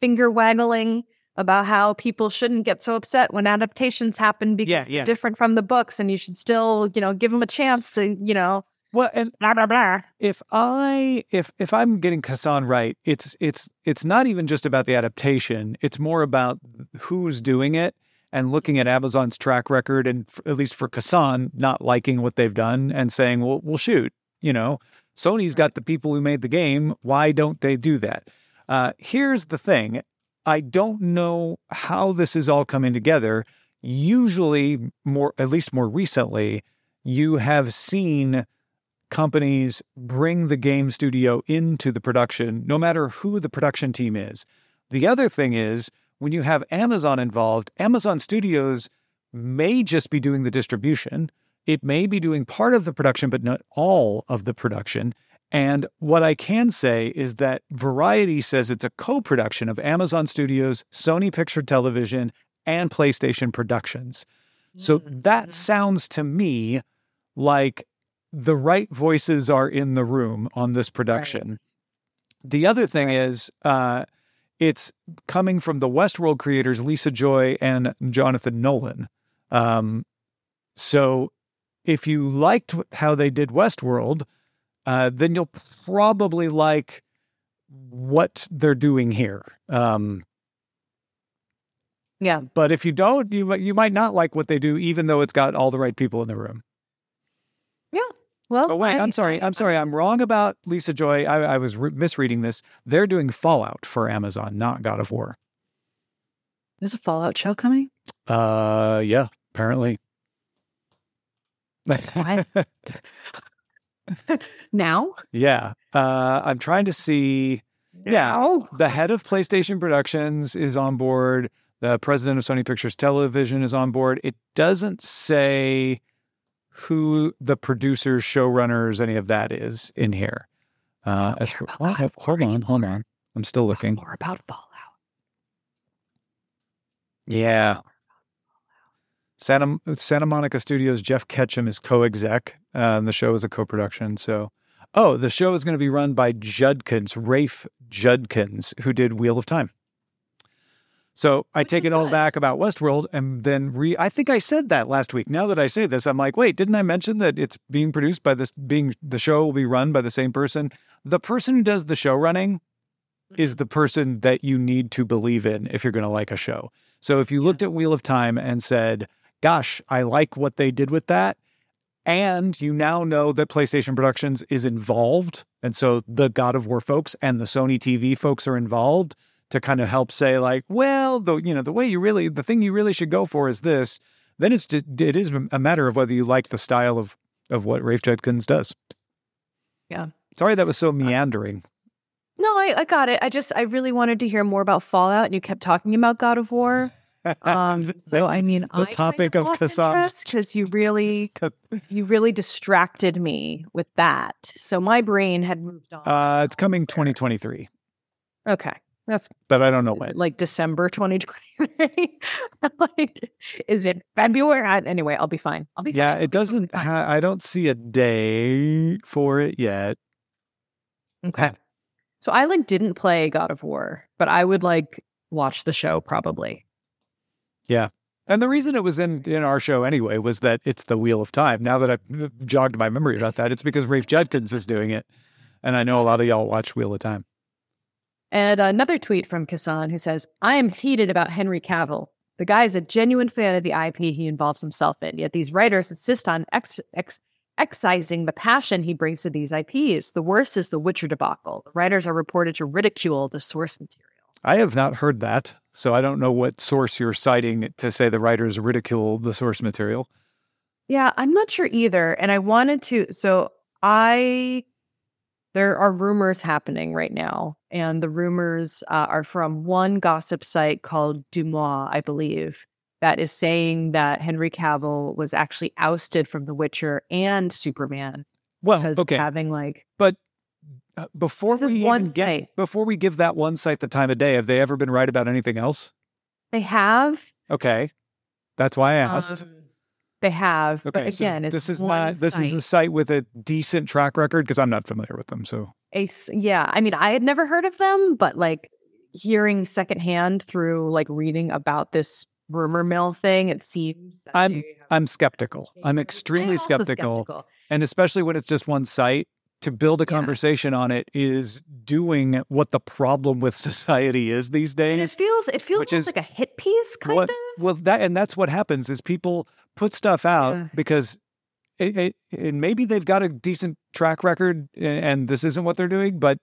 Finger 0.00 0.28
waggling 0.28 1.04
about 1.38 1.64
how 1.64 1.94
people 1.94 2.28
shouldn't 2.28 2.64
get 2.64 2.82
so 2.82 2.94
upset 2.94 3.32
when 3.32 3.46
adaptations 3.46 4.18
happen 4.18 4.56
because 4.56 4.70
Yeah, 4.70 4.84
they're 4.84 4.92
yeah. 4.92 5.04
different 5.06 5.38
from 5.38 5.54
the 5.54 5.62
books, 5.62 5.98
and 5.98 6.10
you 6.10 6.18
should 6.18 6.36
still, 6.36 6.90
you 6.94 7.00
know, 7.00 7.14
give 7.14 7.30
them 7.30 7.42
a 7.42 7.46
chance 7.46 7.90
to, 7.92 8.14
you 8.20 8.34
know, 8.34 8.64
Well, 8.92 9.08
and 9.14 9.32
blah 9.40 9.54
blah 9.54 9.66
blah. 9.66 10.00
if 10.18 10.42
I 10.52 11.24
if 11.30 11.50
if 11.58 11.72
I'm 11.72 12.00
getting 12.00 12.20
Kassan 12.22 12.66
right, 12.68 12.96
it's 13.04 13.36
it's 13.40 13.68
it's 13.84 14.04
not 14.04 14.26
even 14.26 14.46
just 14.46 14.66
about 14.66 14.84
the 14.86 14.94
adaptation. 14.96 15.76
It's 15.80 15.98
more 15.98 16.22
about 16.22 16.58
who's 16.98 17.40
doing 17.40 17.74
it 17.74 17.94
and 18.32 18.50
looking 18.52 18.78
at 18.78 18.86
Amazon's 18.86 19.38
track 19.38 19.70
record, 19.70 20.06
and 20.06 20.26
f- 20.28 20.40
at 20.44 20.56
least 20.56 20.74
for 20.74 20.88
Kassan, 20.88 21.50
not 21.54 21.80
liking 21.80 22.20
what 22.20 22.36
they've 22.36 22.52
done 22.52 22.90
and 22.92 23.10
saying, 23.12 23.40
"Well, 23.40 23.60
we'll 23.62 23.78
shoot." 23.78 24.12
You 24.40 24.52
know, 24.52 24.78
Sony's 25.16 25.54
got 25.54 25.74
the 25.74 25.82
people 25.82 26.14
who 26.14 26.20
made 26.20 26.42
the 26.42 26.48
game. 26.48 26.94
Why 27.02 27.32
don't 27.32 27.60
they 27.60 27.76
do 27.76 27.96
that? 27.98 28.28
Uh, 28.68 28.92
here's 28.98 29.46
the 29.46 29.58
thing: 29.58 30.02
I 30.48 30.60
don't 30.60 31.02
know 31.02 31.58
how 31.68 32.12
this 32.12 32.34
is 32.34 32.48
all 32.48 32.64
coming 32.64 32.94
together. 32.94 33.44
Usually, 33.82 34.90
more 35.04 35.34
at 35.36 35.50
least 35.50 35.74
more 35.74 35.86
recently, 35.86 36.62
you 37.04 37.36
have 37.36 37.74
seen 37.74 38.46
companies 39.10 39.82
bring 39.94 40.48
the 40.48 40.56
game 40.56 40.90
studio 40.90 41.42
into 41.46 41.92
the 41.92 42.00
production, 42.00 42.62
no 42.64 42.78
matter 42.78 43.08
who 43.10 43.40
the 43.40 43.50
production 43.50 43.92
team 43.92 44.16
is. 44.16 44.46
The 44.88 45.06
other 45.06 45.28
thing 45.28 45.52
is, 45.52 45.90
when 46.18 46.32
you 46.32 46.40
have 46.40 46.64
Amazon 46.70 47.18
involved, 47.18 47.70
Amazon 47.78 48.18
Studios 48.18 48.88
may 49.34 49.82
just 49.82 50.08
be 50.08 50.18
doing 50.18 50.44
the 50.44 50.50
distribution. 50.50 51.30
It 51.66 51.84
may 51.84 52.06
be 52.06 52.20
doing 52.20 52.46
part 52.46 52.72
of 52.72 52.86
the 52.86 52.94
production, 52.94 53.28
but 53.28 53.44
not 53.44 53.60
all 53.76 54.24
of 54.28 54.46
the 54.46 54.54
production. 54.54 55.12
And 55.50 55.86
what 55.98 56.22
I 56.22 56.34
can 56.34 56.70
say 56.70 57.08
is 57.08 57.36
that 57.36 57.62
Variety 57.70 58.40
says 58.40 58.70
it's 58.70 58.84
a 58.84 58.90
co 58.90 59.20
production 59.20 59.68
of 59.68 59.78
Amazon 59.78 60.26
Studios, 60.26 60.84
Sony 60.92 61.32
Picture 61.32 61.62
Television, 61.62 62.32
and 62.66 62.90
PlayStation 62.90 63.52
Productions. 63.52 64.26
So 64.76 64.98
that 65.04 65.52
sounds 65.54 66.08
to 66.10 66.22
me 66.22 66.82
like 67.34 67.86
the 68.32 68.54
right 68.54 68.88
voices 68.90 69.50
are 69.50 69.68
in 69.68 69.94
the 69.94 70.04
room 70.04 70.48
on 70.54 70.72
this 70.72 70.88
production. 70.88 71.58
The 72.44 72.66
other 72.66 72.86
thing 72.86 73.10
is, 73.10 73.50
uh, 73.64 74.04
it's 74.60 74.92
coming 75.26 75.60
from 75.60 75.78
the 75.78 75.88
Westworld 75.88 76.38
creators, 76.38 76.80
Lisa 76.80 77.10
Joy 77.10 77.56
and 77.60 77.94
Jonathan 78.10 78.60
Nolan. 78.60 79.08
Um, 79.50 80.04
so 80.74 81.32
if 81.84 82.06
you 82.06 82.28
liked 82.28 82.74
how 82.92 83.14
they 83.14 83.30
did 83.30 83.48
Westworld, 83.48 84.22
uh, 84.88 85.10
then 85.12 85.34
you'll 85.34 85.50
probably 85.84 86.48
like 86.48 87.02
what 87.90 88.48
they're 88.50 88.74
doing 88.74 89.10
here. 89.10 89.44
Um, 89.68 90.24
Yeah. 92.20 92.40
but 92.54 92.72
if 92.72 92.86
you 92.86 92.92
don't, 92.92 93.30
you 93.32 93.44
might- 93.44 93.60
you 93.60 93.74
might 93.74 93.92
not 93.92 94.14
like 94.14 94.34
what 94.34 94.48
they 94.48 94.58
do, 94.58 94.78
even 94.78 95.06
though 95.06 95.20
it's 95.20 95.32
got 95.34 95.54
all 95.54 95.70
the 95.70 95.78
right 95.78 95.94
people 95.94 96.22
in 96.22 96.28
the 96.28 96.36
room. 96.36 96.62
Yeah. 97.92 98.00
Well, 98.48 98.72
Oh 98.72 98.76
wait, 98.76 98.94
I- 98.96 99.00
I'm 99.02 99.12
sorry. 99.12 99.42
I- 99.42 99.46
I'm 99.46 99.52
sorry. 99.52 99.76
I'm 99.76 99.94
wrong 99.94 100.22
about 100.22 100.56
Lisa 100.64 100.94
Joy. 100.94 101.24
I, 101.26 101.40
I 101.54 101.58
was 101.58 101.76
re- 101.76 101.90
misreading 101.90 102.40
this. 102.40 102.62
They're 102.86 103.06
doing 103.06 103.28
Fallout 103.28 103.84
for 103.84 104.08
Amazon, 104.08 104.56
not 104.56 104.80
God 104.82 105.00
of 105.00 105.10
War. 105.10 105.36
There's 106.80 106.94
a 106.94 106.98
Fallout 106.98 107.36
show 107.36 107.54
coming. 107.54 107.90
Uh, 108.26 109.02
yeah, 109.04 109.26
apparently. 109.52 109.98
What? 111.84 112.46
Now? 114.72 115.14
yeah. 115.32 115.72
Uh, 115.92 116.42
I'm 116.44 116.58
trying 116.58 116.84
to 116.86 116.92
see. 116.92 117.62
Yeah. 118.06 118.58
The 118.76 118.88
head 118.88 119.10
of 119.10 119.24
PlayStation 119.24 119.80
Productions 119.80 120.54
is 120.54 120.76
on 120.76 120.96
board. 120.96 121.50
The 121.80 121.98
president 121.98 122.38
of 122.38 122.44
Sony 122.44 122.66
Pictures 122.66 122.96
Television 122.96 123.62
is 123.62 123.74
on 123.74 123.90
board. 123.90 124.20
It 124.24 124.36
doesn't 124.54 125.00
say 125.00 126.00
who 126.70 127.32
the 127.40 127.56
producers, 127.56 128.22
showrunners, 128.22 129.00
any 129.00 129.16
of 129.16 129.26
that 129.28 129.52
is 129.52 129.92
in 129.96 130.12
here. 130.12 130.48
Uh, 131.04 131.34
as 131.38 131.52
for, 131.52 131.66
well, 131.80 131.96
of 131.98 132.14
hold 132.16 132.42
on, 132.42 132.62
hold 132.62 132.84
on. 132.84 133.04
I'm 133.34 133.44
still 133.44 133.66
looking. 133.66 133.94
More 133.94 134.12
about 134.14 134.40
Fallout. 134.46 134.64
Yeah. 137.26 137.80
Santa 139.38 139.78
Santa 139.94 140.26
Monica 140.26 140.58
Studios 140.58 141.00
Jeff 141.00 141.26
Ketcham 141.28 141.68
is 141.68 141.78
co-exec, 141.78 142.56
uh, 142.74 142.98
and 142.98 143.06
the 143.06 143.12
show 143.12 143.34
is 143.34 143.44
a 143.44 143.48
co-production. 143.48 144.16
So, 144.16 144.50
oh, 144.94 145.16
the 145.16 145.30
show 145.30 145.54
is 145.54 145.64
going 145.64 145.74
to 145.74 145.78
be 145.78 145.88
run 145.88 146.12
by 146.12 146.32
Judkins, 146.32 147.16
Rafe 147.16 147.66
Judkins, 147.88 148.74
who 148.82 148.92
did 148.92 149.20
Wheel 149.20 149.38
of 149.38 149.46
Time. 149.46 149.70
So 151.14 151.46
I 151.54 151.64
take 151.64 151.84
it 151.84 151.92
all 151.92 152.08
back 152.08 152.36
about 152.36 152.58
Westworld, 152.58 153.06
and 153.12 153.42
then 153.42 153.72
re. 153.72 153.96
I 153.96 154.08
think 154.08 154.28
I 154.28 154.38
said 154.38 154.68
that 154.70 154.88
last 154.88 155.14
week. 155.14 155.30
Now 155.30 155.46
that 155.46 155.58
I 155.58 155.68
say 155.68 155.86
this, 155.86 156.06
I'm 156.06 156.16
like, 156.16 156.36
wait, 156.36 156.56
didn't 156.56 156.74
I 156.74 156.82
mention 156.82 157.18
that 157.18 157.38
it's 157.38 157.58
being 157.70 157.92
produced 157.92 158.24
by 158.24 158.34
this? 158.34 158.50
Being 158.52 158.94
the 159.02 159.18
show 159.18 159.44
will 159.44 159.52
be 159.52 159.66
run 159.66 159.92
by 159.92 160.00
the 160.00 160.10
same 160.10 160.32
person. 160.32 160.70
The 161.04 161.20
person 161.20 161.56
who 161.56 161.62
does 161.62 161.84
the 161.84 161.96
show 161.96 162.14
running 162.14 162.60
is 163.36 163.56
the 163.56 163.66
person 163.66 164.20
that 164.20 164.42
you 164.42 164.58
need 164.58 164.90
to 164.92 165.04
believe 165.04 165.46
in 165.46 165.68
if 165.70 165.84
you're 165.84 165.92
going 165.92 166.02
to 166.02 166.08
like 166.08 166.30
a 166.30 166.36
show. 166.36 166.70
So 167.00 167.20
if 167.20 167.30
you 167.30 167.40
looked 167.40 167.62
at 167.62 167.72
Wheel 167.72 167.92
of 167.92 168.02
Time 168.02 168.38
and 168.38 168.62
said, 168.62 169.06
gosh, 169.40 169.80
I 169.88 170.02
like 170.02 170.36
what 170.36 170.56
they 170.56 170.70
did 170.70 170.90
with 170.90 171.06
that, 171.06 171.36
and 172.04 172.58
you 172.60 172.72
now 172.72 173.04
know 173.04 173.32
that 173.32 173.48
PlayStation 173.48 173.94
Productions 173.94 174.42
is 174.50 174.64
involved, 174.64 175.44
and 175.62 175.74
so 175.74 176.02
the 176.06 176.28
God 176.28 176.54
of 176.54 176.66
War 176.66 176.80
folks 176.80 177.14
and 177.20 177.40
the 177.40 177.44
Sony 177.44 177.78
TV 177.78 178.16
folks 178.16 178.46
are 178.46 178.56
involved 178.56 179.14
to 179.50 179.60
kind 179.60 179.80
of 179.80 179.88
help 179.88 180.12
say 180.12 180.38
like, 180.38 180.64
well, 180.68 181.20
the 181.20 181.36
you 181.36 181.54
know 181.54 181.62
the 181.62 181.72
way 181.72 181.86
you 181.86 182.00
really 182.00 182.28
the 182.28 182.42
thing 182.42 182.62
you 182.62 182.72
really 182.72 182.92
should 182.92 183.10
go 183.10 183.24
for 183.26 183.48
is 183.48 183.62
this. 183.62 184.00
Then 184.38 184.52
it's 184.52 184.66
just, 184.66 184.84
it 185.00 185.16
is 185.16 185.32
a 185.50 185.58
matter 185.58 185.88
of 185.88 185.96
whether 185.96 186.12
you 186.12 186.24
like 186.24 186.48
the 186.48 186.58
style 186.58 186.98
of 186.98 187.16
of 187.50 187.64
what 187.64 187.82
Rafe 187.82 188.02
Judkins 188.02 188.46
does. 188.46 188.74
Yeah. 189.88 190.08
Sorry 190.38 190.54
that 190.54 190.66
was 190.66 190.78
so 190.78 190.90
uh, 190.90 190.92
meandering. 190.92 191.64
No, 192.38 192.48
I, 192.48 192.74
I 192.78 192.84
got 192.84 193.08
it. 193.08 193.18
I 193.20 193.30
just 193.30 193.52
I 193.56 193.62
really 193.62 193.90
wanted 193.90 194.20
to 194.20 194.28
hear 194.28 194.44
more 194.44 194.60
about 194.60 194.82
Fallout, 194.82 195.26
and 195.26 195.34
you 195.34 195.40
kept 195.40 195.60
talking 195.60 195.94
about 195.94 196.18
God 196.18 196.38
of 196.38 196.52
War. 196.52 196.92
Um, 197.42 197.92
so 197.98 198.26
I 198.26 198.42
mean, 198.42 198.66
The 198.74 198.86
topic 198.86 199.34
of 199.34 199.46
Kassam's- 199.48 200.22
because 200.24 200.54
you 200.54 200.66
really 200.72 201.32
you 201.88 202.04
really 202.04 202.32
distracted 202.32 203.20
me 203.20 203.64
with 203.72 203.86
that. 203.96 204.52
So 204.56 204.80
my 204.80 205.00
brain 205.00 205.42
had 205.42 205.62
moved 205.62 205.92
on. 205.92 206.02
Uh, 206.06 206.44
it's 206.44 206.56
coming 206.56 206.86
2023. 206.86 207.68
okay, 208.48 208.72
That's 209.06 209.28
but 209.48 209.62
I 209.62 209.70
don't 209.70 209.84
know 209.84 209.94
when. 209.94 210.16
like 210.16 210.36
December 210.36 210.88
2023. 210.88 212.18
like, 212.96 213.30
is 213.66 213.84
it 213.84 214.02
February? 214.16 214.66
I- 214.66 214.78
Anyway, 214.80 215.16
I'll 215.16 215.26
be 215.26 215.36
fine. 215.36 215.66
I'll 215.76 215.84
be 215.84 215.90
Yeah, 215.92 216.14
fine. 216.14 216.22
it 216.22 216.30
doesn't. 216.30 216.74
Ha- 216.74 217.06
I 217.08 217.20
don't 217.20 217.42
see 217.42 217.68
a 217.68 217.74
day 217.74 218.98
for 219.04 219.40
it 219.40 219.56
yet. 219.58 219.98
Okay. 221.26 221.50
So 222.20 222.32
I 222.32 222.44
like 222.46 222.66
didn't 222.66 222.94
play 222.94 223.28
God 223.30 223.50
of 223.50 223.62
War, 223.62 224.04
but 224.18 224.28
I 224.28 224.44
would 224.44 224.62
like 224.62 225.04
watch 225.30 225.64
the 225.64 225.72
show 225.72 226.00
probably. 226.00 226.64
And 228.26 228.42
the 228.42 228.48
reason 228.48 228.74
it 228.74 228.84
was 228.84 228.98
in 228.98 229.22
in 229.24 229.42
our 229.42 229.58
show 229.58 229.84
anyway 229.84 230.18
was 230.18 230.40
that 230.40 230.60
it's 230.64 230.84
the 230.84 230.98
Wheel 230.98 231.22
of 231.22 231.32
Time. 231.32 231.62
Now 231.62 231.78
that 231.78 231.90
I've 231.90 232.22
uh, 232.22 232.28
jogged 232.44 232.76
my 232.76 232.90
memory 232.90 233.16
about 233.16 233.36
that, 233.36 233.52
it's 233.52 233.62
because 233.62 233.86
Rafe 233.86 234.06
Judkins 234.06 234.52
is 234.52 234.66
doing 234.66 234.90
it, 234.90 235.06
and 235.62 235.76
I 235.76 235.82
know 235.82 236.00
a 236.00 236.04
lot 236.04 236.20
of 236.20 236.26
y'all 236.26 236.46
watch 236.46 236.76
Wheel 236.76 236.92
of 236.92 237.00
Time. 237.00 237.24
And 238.30 238.60
another 238.60 238.98
tweet 238.98 239.26
from 239.26 239.46
Kasan 239.46 239.88
who 239.88 239.96
says, 239.96 240.26
I 240.42 240.54
am 240.54 240.68
heated 240.68 241.08
about 241.08 241.30
Henry 241.30 241.60
Cavill. 241.60 242.08
The 242.36 242.44
guy 242.44 242.64
is 242.64 242.76
a 242.76 242.80
genuine 242.80 243.30
fan 243.30 243.54
of 243.54 243.62
the 243.62 243.72
IP 243.72 243.96
he 243.96 244.26
involves 244.26 244.60
himself 244.60 244.96
in, 245.02 245.18
yet 245.18 245.32
these 245.32 245.52
writers 245.52 245.90
insist 245.90 246.28
on 246.28 246.44
ex- 246.52 246.80
ex- 246.94 247.20
excising 247.56 248.26
the 248.26 248.32
passion 248.32 248.82
he 248.82 248.94
brings 248.94 249.22
to 249.22 249.30
these 249.30 249.52
IPs. 249.52 250.12
The 250.12 250.22
worst 250.22 250.56
is 250.56 250.68
the 250.68 250.78
Witcher 250.78 251.08
debacle. 251.08 251.62
The 251.64 251.72
writers 251.74 252.06
are 252.06 252.14
reported 252.14 252.54
to 252.56 252.66
ridicule 252.66 253.28
the 253.28 253.40
source 253.40 253.80
material. 253.80 254.07
I 254.44 254.56
have 254.56 254.74
not 254.74 254.96
heard 254.96 255.20
that, 255.20 255.54
so 255.72 255.94
I 255.94 256.00
don't 256.00 256.20
know 256.20 256.32
what 256.32 256.60
source 256.60 256.98
you're 257.00 257.12
citing 257.12 257.72
to 257.76 257.90
say 257.90 258.08
the 258.08 258.20
writers 258.20 258.58
ridicule 258.58 259.18
the 259.18 259.34
source 259.34 259.60
material. 259.62 260.08
Yeah, 260.88 261.12
I'm 261.16 261.32
not 261.32 261.50
sure 261.50 261.68
either. 261.70 262.14
And 262.14 262.32
I 262.32 262.38
wanted 262.38 262.82
to, 262.82 263.06
so 263.12 263.52
I, 263.82 264.64
there 265.54 265.76
are 265.76 265.92
rumors 265.92 266.40
happening 266.40 266.94
right 266.94 267.12
now. 267.12 267.56
And 267.70 268.02
the 268.02 268.08
rumors 268.08 268.82
uh, 268.88 269.06
are 269.08 269.24
from 269.24 269.64
one 269.64 269.98
gossip 269.98 270.42
site 270.42 270.82
called 270.82 271.22
DeuxMoi, 271.30 271.88
I 271.92 272.00
believe, 272.00 272.66
that 273.02 273.18
is 273.18 273.30
saying 273.30 273.92
that 273.92 274.22
Henry 274.22 274.50
Cavill 274.50 275.16
was 275.16 275.34
actually 275.34 275.72
ousted 275.76 276.26
from 276.26 276.46
The 276.46 276.54
Witcher 276.54 277.02
and 277.10 277.52
Superman 277.52 278.24
Well, 278.62 278.78
because 278.78 278.98
okay, 278.98 279.16
of 279.16 279.20
having 279.20 279.50
like, 279.50 279.84
but 279.98 280.16
before 281.16 281.54
This 281.56 281.62
is 281.64 281.72
we 281.72 281.84
one 281.84 282.00
even 282.02 282.12
get 282.12 282.26
site. 282.26 282.48
before 282.56 282.84
we 282.84 282.96
give 282.96 283.16
that 283.18 283.36
one 283.36 283.56
site 283.56 283.80
the 283.80 283.88
time 283.88 284.10
of 284.10 284.18
day, 284.18 284.34
have 284.34 284.46
they 284.46 284.60
ever 284.60 284.76
been 284.76 284.90
right 284.90 285.08
about 285.08 285.28
anything 285.28 285.56
else? 285.58 285.92
they 286.50 286.60
have. 286.60 287.32
Okay, 287.50 287.90
that's 288.56 288.76
why 288.76 288.92
I 288.92 288.96
asked. 288.96 289.42
um, 289.42 289.48
they 290.22 290.30
have. 290.30 290.84
okay, 290.86 291.04
but 291.04 291.12
so 291.14 291.24
again, 291.24 291.44
it's 291.44 291.52
this 291.52 291.68
is 291.68 291.80
not 291.82 292.14
this 292.14 292.38
is 292.38 292.52
a 292.52 292.60
site. 292.60 292.64
site 292.88 292.92
with 292.92 293.10
a 293.10 293.22
decent 293.42 293.88
track 293.88 294.16
record 294.16 294.44
because 294.44 294.58
I'm 294.58 294.70
not 294.70 294.86
familiar 294.86 295.14
with 295.16 295.26
them. 295.28 295.44
So 295.44 295.72
a 295.94 296.06
yeah 296.32 296.68
i 296.74 296.82
mean 296.82 296.92
i 296.92 297.12
had 297.12 297.22
never 297.22 297.46
heard 297.46 297.64
of 297.64 297.78
them 297.78 298.14
but 298.16 298.36
like 298.36 298.68
hearing 299.12 299.64
secondhand 299.64 300.42
through 300.42 300.90
like 300.92 301.06
reading 301.08 301.50
about 301.50 301.92
this 301.92 302.26
rumor 302.50 302.84
mill 302.84 303.14
thing 303.14 303.48
it 303.48 303.62
seems 303.62 304.24
I'm- 304.34 304.62
I'm 304.90 305.06
skeptical. 305.06 305.70
I'm 305.84 305.98
extremely 305.98 306.58
skeptical. 306.58 307.16
skeptical. 307.24 307.46
and 307.70 307.82
especially 307.82 308.22
when 308.22 308.36
it's 308.36 308.46
just 308.46 308.66
one 308.68 308.84
site 308.84 309.28
to 309.62 309.70
build 309.72 310.00
a 310.00 310.02
Yeah. 310.02 310.16
conversation 310.18 310.72
on 310.74 310.90
it 310.90 311.08
is 311.14 311.62
doing 311.84 312.42
what 312.48 312.70
the 312.70 312.80
problem 312.80 313.40
with 313.40 313.54
society 313.68 314.30
is 314.30 314.50
these 314.50 314.72
and 314.74 314.80
it 314.80 314.96
days 314.98 315.14
feels 315.16 315.48
it 315.48 315.62
feels 315.62 315.80
Which 315.80 315.92
is 315.92 316.06
like 316.06 316.16
a 316.18 316.22
hit 316.22 316.56
piece 316.56 316.96
kind 316.96 317.16
what 317.16 317.30
of 317.30 317.36
well 317.58 317.74
that 317.74 318.00
and 318.00 318.16
that's 318.16 318.36
what 318.36 318.48
happens 318.48 318.88
is 318.88 319.00
people 319.00 319.48
put 319.76 319.94
stuff 319.94 320.24
out 320.24 320.54
Yeah. 320.56 320.68
because 320.74 321.18
it, 321.78 321.96
it, 321.96 322.16
and 322.36 322.60
maybe 322.60 322.84
they've 322.84 323.04
got 323.04 323.22
a 323.22 323.28
decent 323.28 323.78
track 323.92 324.24
record 324.24 324.68
a- 324.76 324.80
and 324.86 325.28
this 325.28 325.44
isn't 325.44 325.64
what 325.64 325.76
they're 325.76 325.88
doing 325.88 326.18
but 326.18 326.38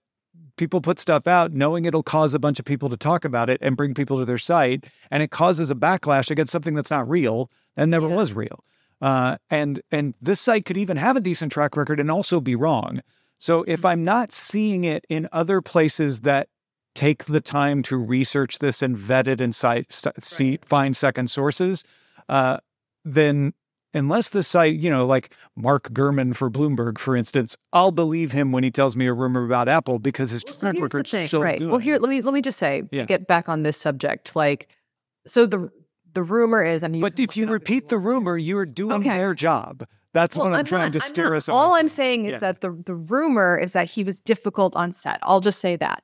people 0.58 0.80
put 0.82 1.00
stuff 1.00 1.28
out 1.28 1.52
knowing 1.54 1.84
it'll 1.86 2.04
cause 2.04 2.34
a 2.34 2.40
bunch 2.40 2.60
of 2.60 2.66
people 2.66 2.88
to 2.90 2.96
talk 2.98 3.26
about 3.26 3.50
it 3.50 3.58
and 3.62 3.76
bring 3.78 3.94
people 3.94 4.18
to 4.18 4.26
their 4.26 4.38
site 4.38 4.86
and 5.12 5.22
it 5.24 5.32
causes 5.32 5.70
a 5.70 5.76
backlash 5.76 6.32
against 6.32 6.52
something 6.52 6.74
that's 6.76 6.92
not 6.92 7.08
real 7.10 7.50
and 7.78 7.92
never 7.92 8.08
Yeah. 8.10 8.16
was 8.16 8.34
real 8.34 8.64
uh, 9.10 9.38
and 9.50 9.82
and 9.92 10.14
this 10.22 10.42
site 10.42 10.66
could 10.66 10.78
even 10.78 10.98
have 10.98 11.16
a 11.16 11.22
decent 11.30 11.52
track 11.52 11.78
record 11.78 12.00
and 12.00 12.10
also 12.10 12.40
be 12.40 12.56
wrong 12.56 13.02
so 13.38 13.64
if 13.68 13.86
i'm 13.86 14.04
not 14.04 14.32
seeing 14.32 14.84
it 14.84 15.06
in 15.10 15.28
other 15.32 15.62
places 15.62 16.22
that 16.22 16.48
take 16.96 17.26
the 17.26 17.42
time 17.42 17.84
to 17.84 17.98
research 17.98 18.60
this 18.60 18.82
and 18.82 18.98
vet 18.98 19.28
it 19.28 19.42
and 19.42 19.54
cite, 19.54 19.92
see, 20.22 20.52
Right. 20.52 20.66
find 20.66 20.96
second 20.96 21.30
sources, 21.30 21.84
uh, 22.30 22.60
then 23.04 23.54
unless 23.94 24.30
the 24.30 24.42
site, 24.44 24.76
you 24.76 24.90
know, 24.90 25.06
like 25.06 25.34
Mark 25.58 25.90
Gurman 25.92 26.34
for 26.38 26.50
Bloomberg, 26.50 26.98
for 26.98 27.18
instance, 27.18 27.58
I'll 27.74 27.92
believe 27.92 28.32
him 28.32 28.54
when 28.54 28.64
he 28.64 28.72
tells 28.72 28.96
me 28.96 29.08
a 29.08 29.14
rumor 29.14 29.44
about 29.46 29.68
Apple 29.68 30.00
because 30.00 30.32
his 30.32 30.44
Well, 30.46 30.54
track 30.56 30.76
the 30.76 30.82
record's 30.84 31.30
so 31.30 31.42
right 31.42 31.60
good. 31.60 31.70
well 31.70 31.80
here 31.80 31.98
let 31.98 32.10
me 32.10 32.22
let 32.22 32.34
me 32.34 32.42
just 32.42 32.58
say 32.58 32.84
Yeah. 32.92 33.02
to 33.02 33.06
get 33.06 33.28
back 33.28 33.50
on 33.50 33.64
this 33.64 33.76
subject 33.76 34.34
like 34.34 34.70
so 35.28 35.46
the 35.46 35.70
the 36.16 36.24
rumor 36.24 36.64
is 36.64 36.82
and 36.84 37.00
but 37.00 37.20
if 37.20 37.38
you 37.38 37.46
repeat 37.48 37.90
the 37.90 37.98
rumor, 38.00 38.38
you're 38.38 38.66
doing 38.66 39.02
Okay. 39.02 39.10
their 39.18 39.34
job. 39.36 39.86
That's 40.14 40.38
what 40.38 40.54
I'm, 40.54 40.64
trying 40.66 40.84
not- 40.86 40.94
to 40.94 41.00
steer 41.02 41.26
not- 41.32 41.36
us 41.36 41.50
All 41.50 41.72
away 41.72 41.80
I'm 41.82 41.88
saying 41.90 42.26
is 42.26 42.34
Yeah. 42.34 42.40
that 42.40 42.62
the 42.62 42.72
the 42.86 42.96
rumor 42.96 43.58
is 43.58 43.74
that 43.74 43.90
he 43.90 44.04
was 44.04 44.20
difficult 44.22 44.76
on 44.76 44.92
set. 44.92 45.20
I'll 45.22 45.42
just 45.42 45.60
say 45.60 45.76
that. 45.76 46.04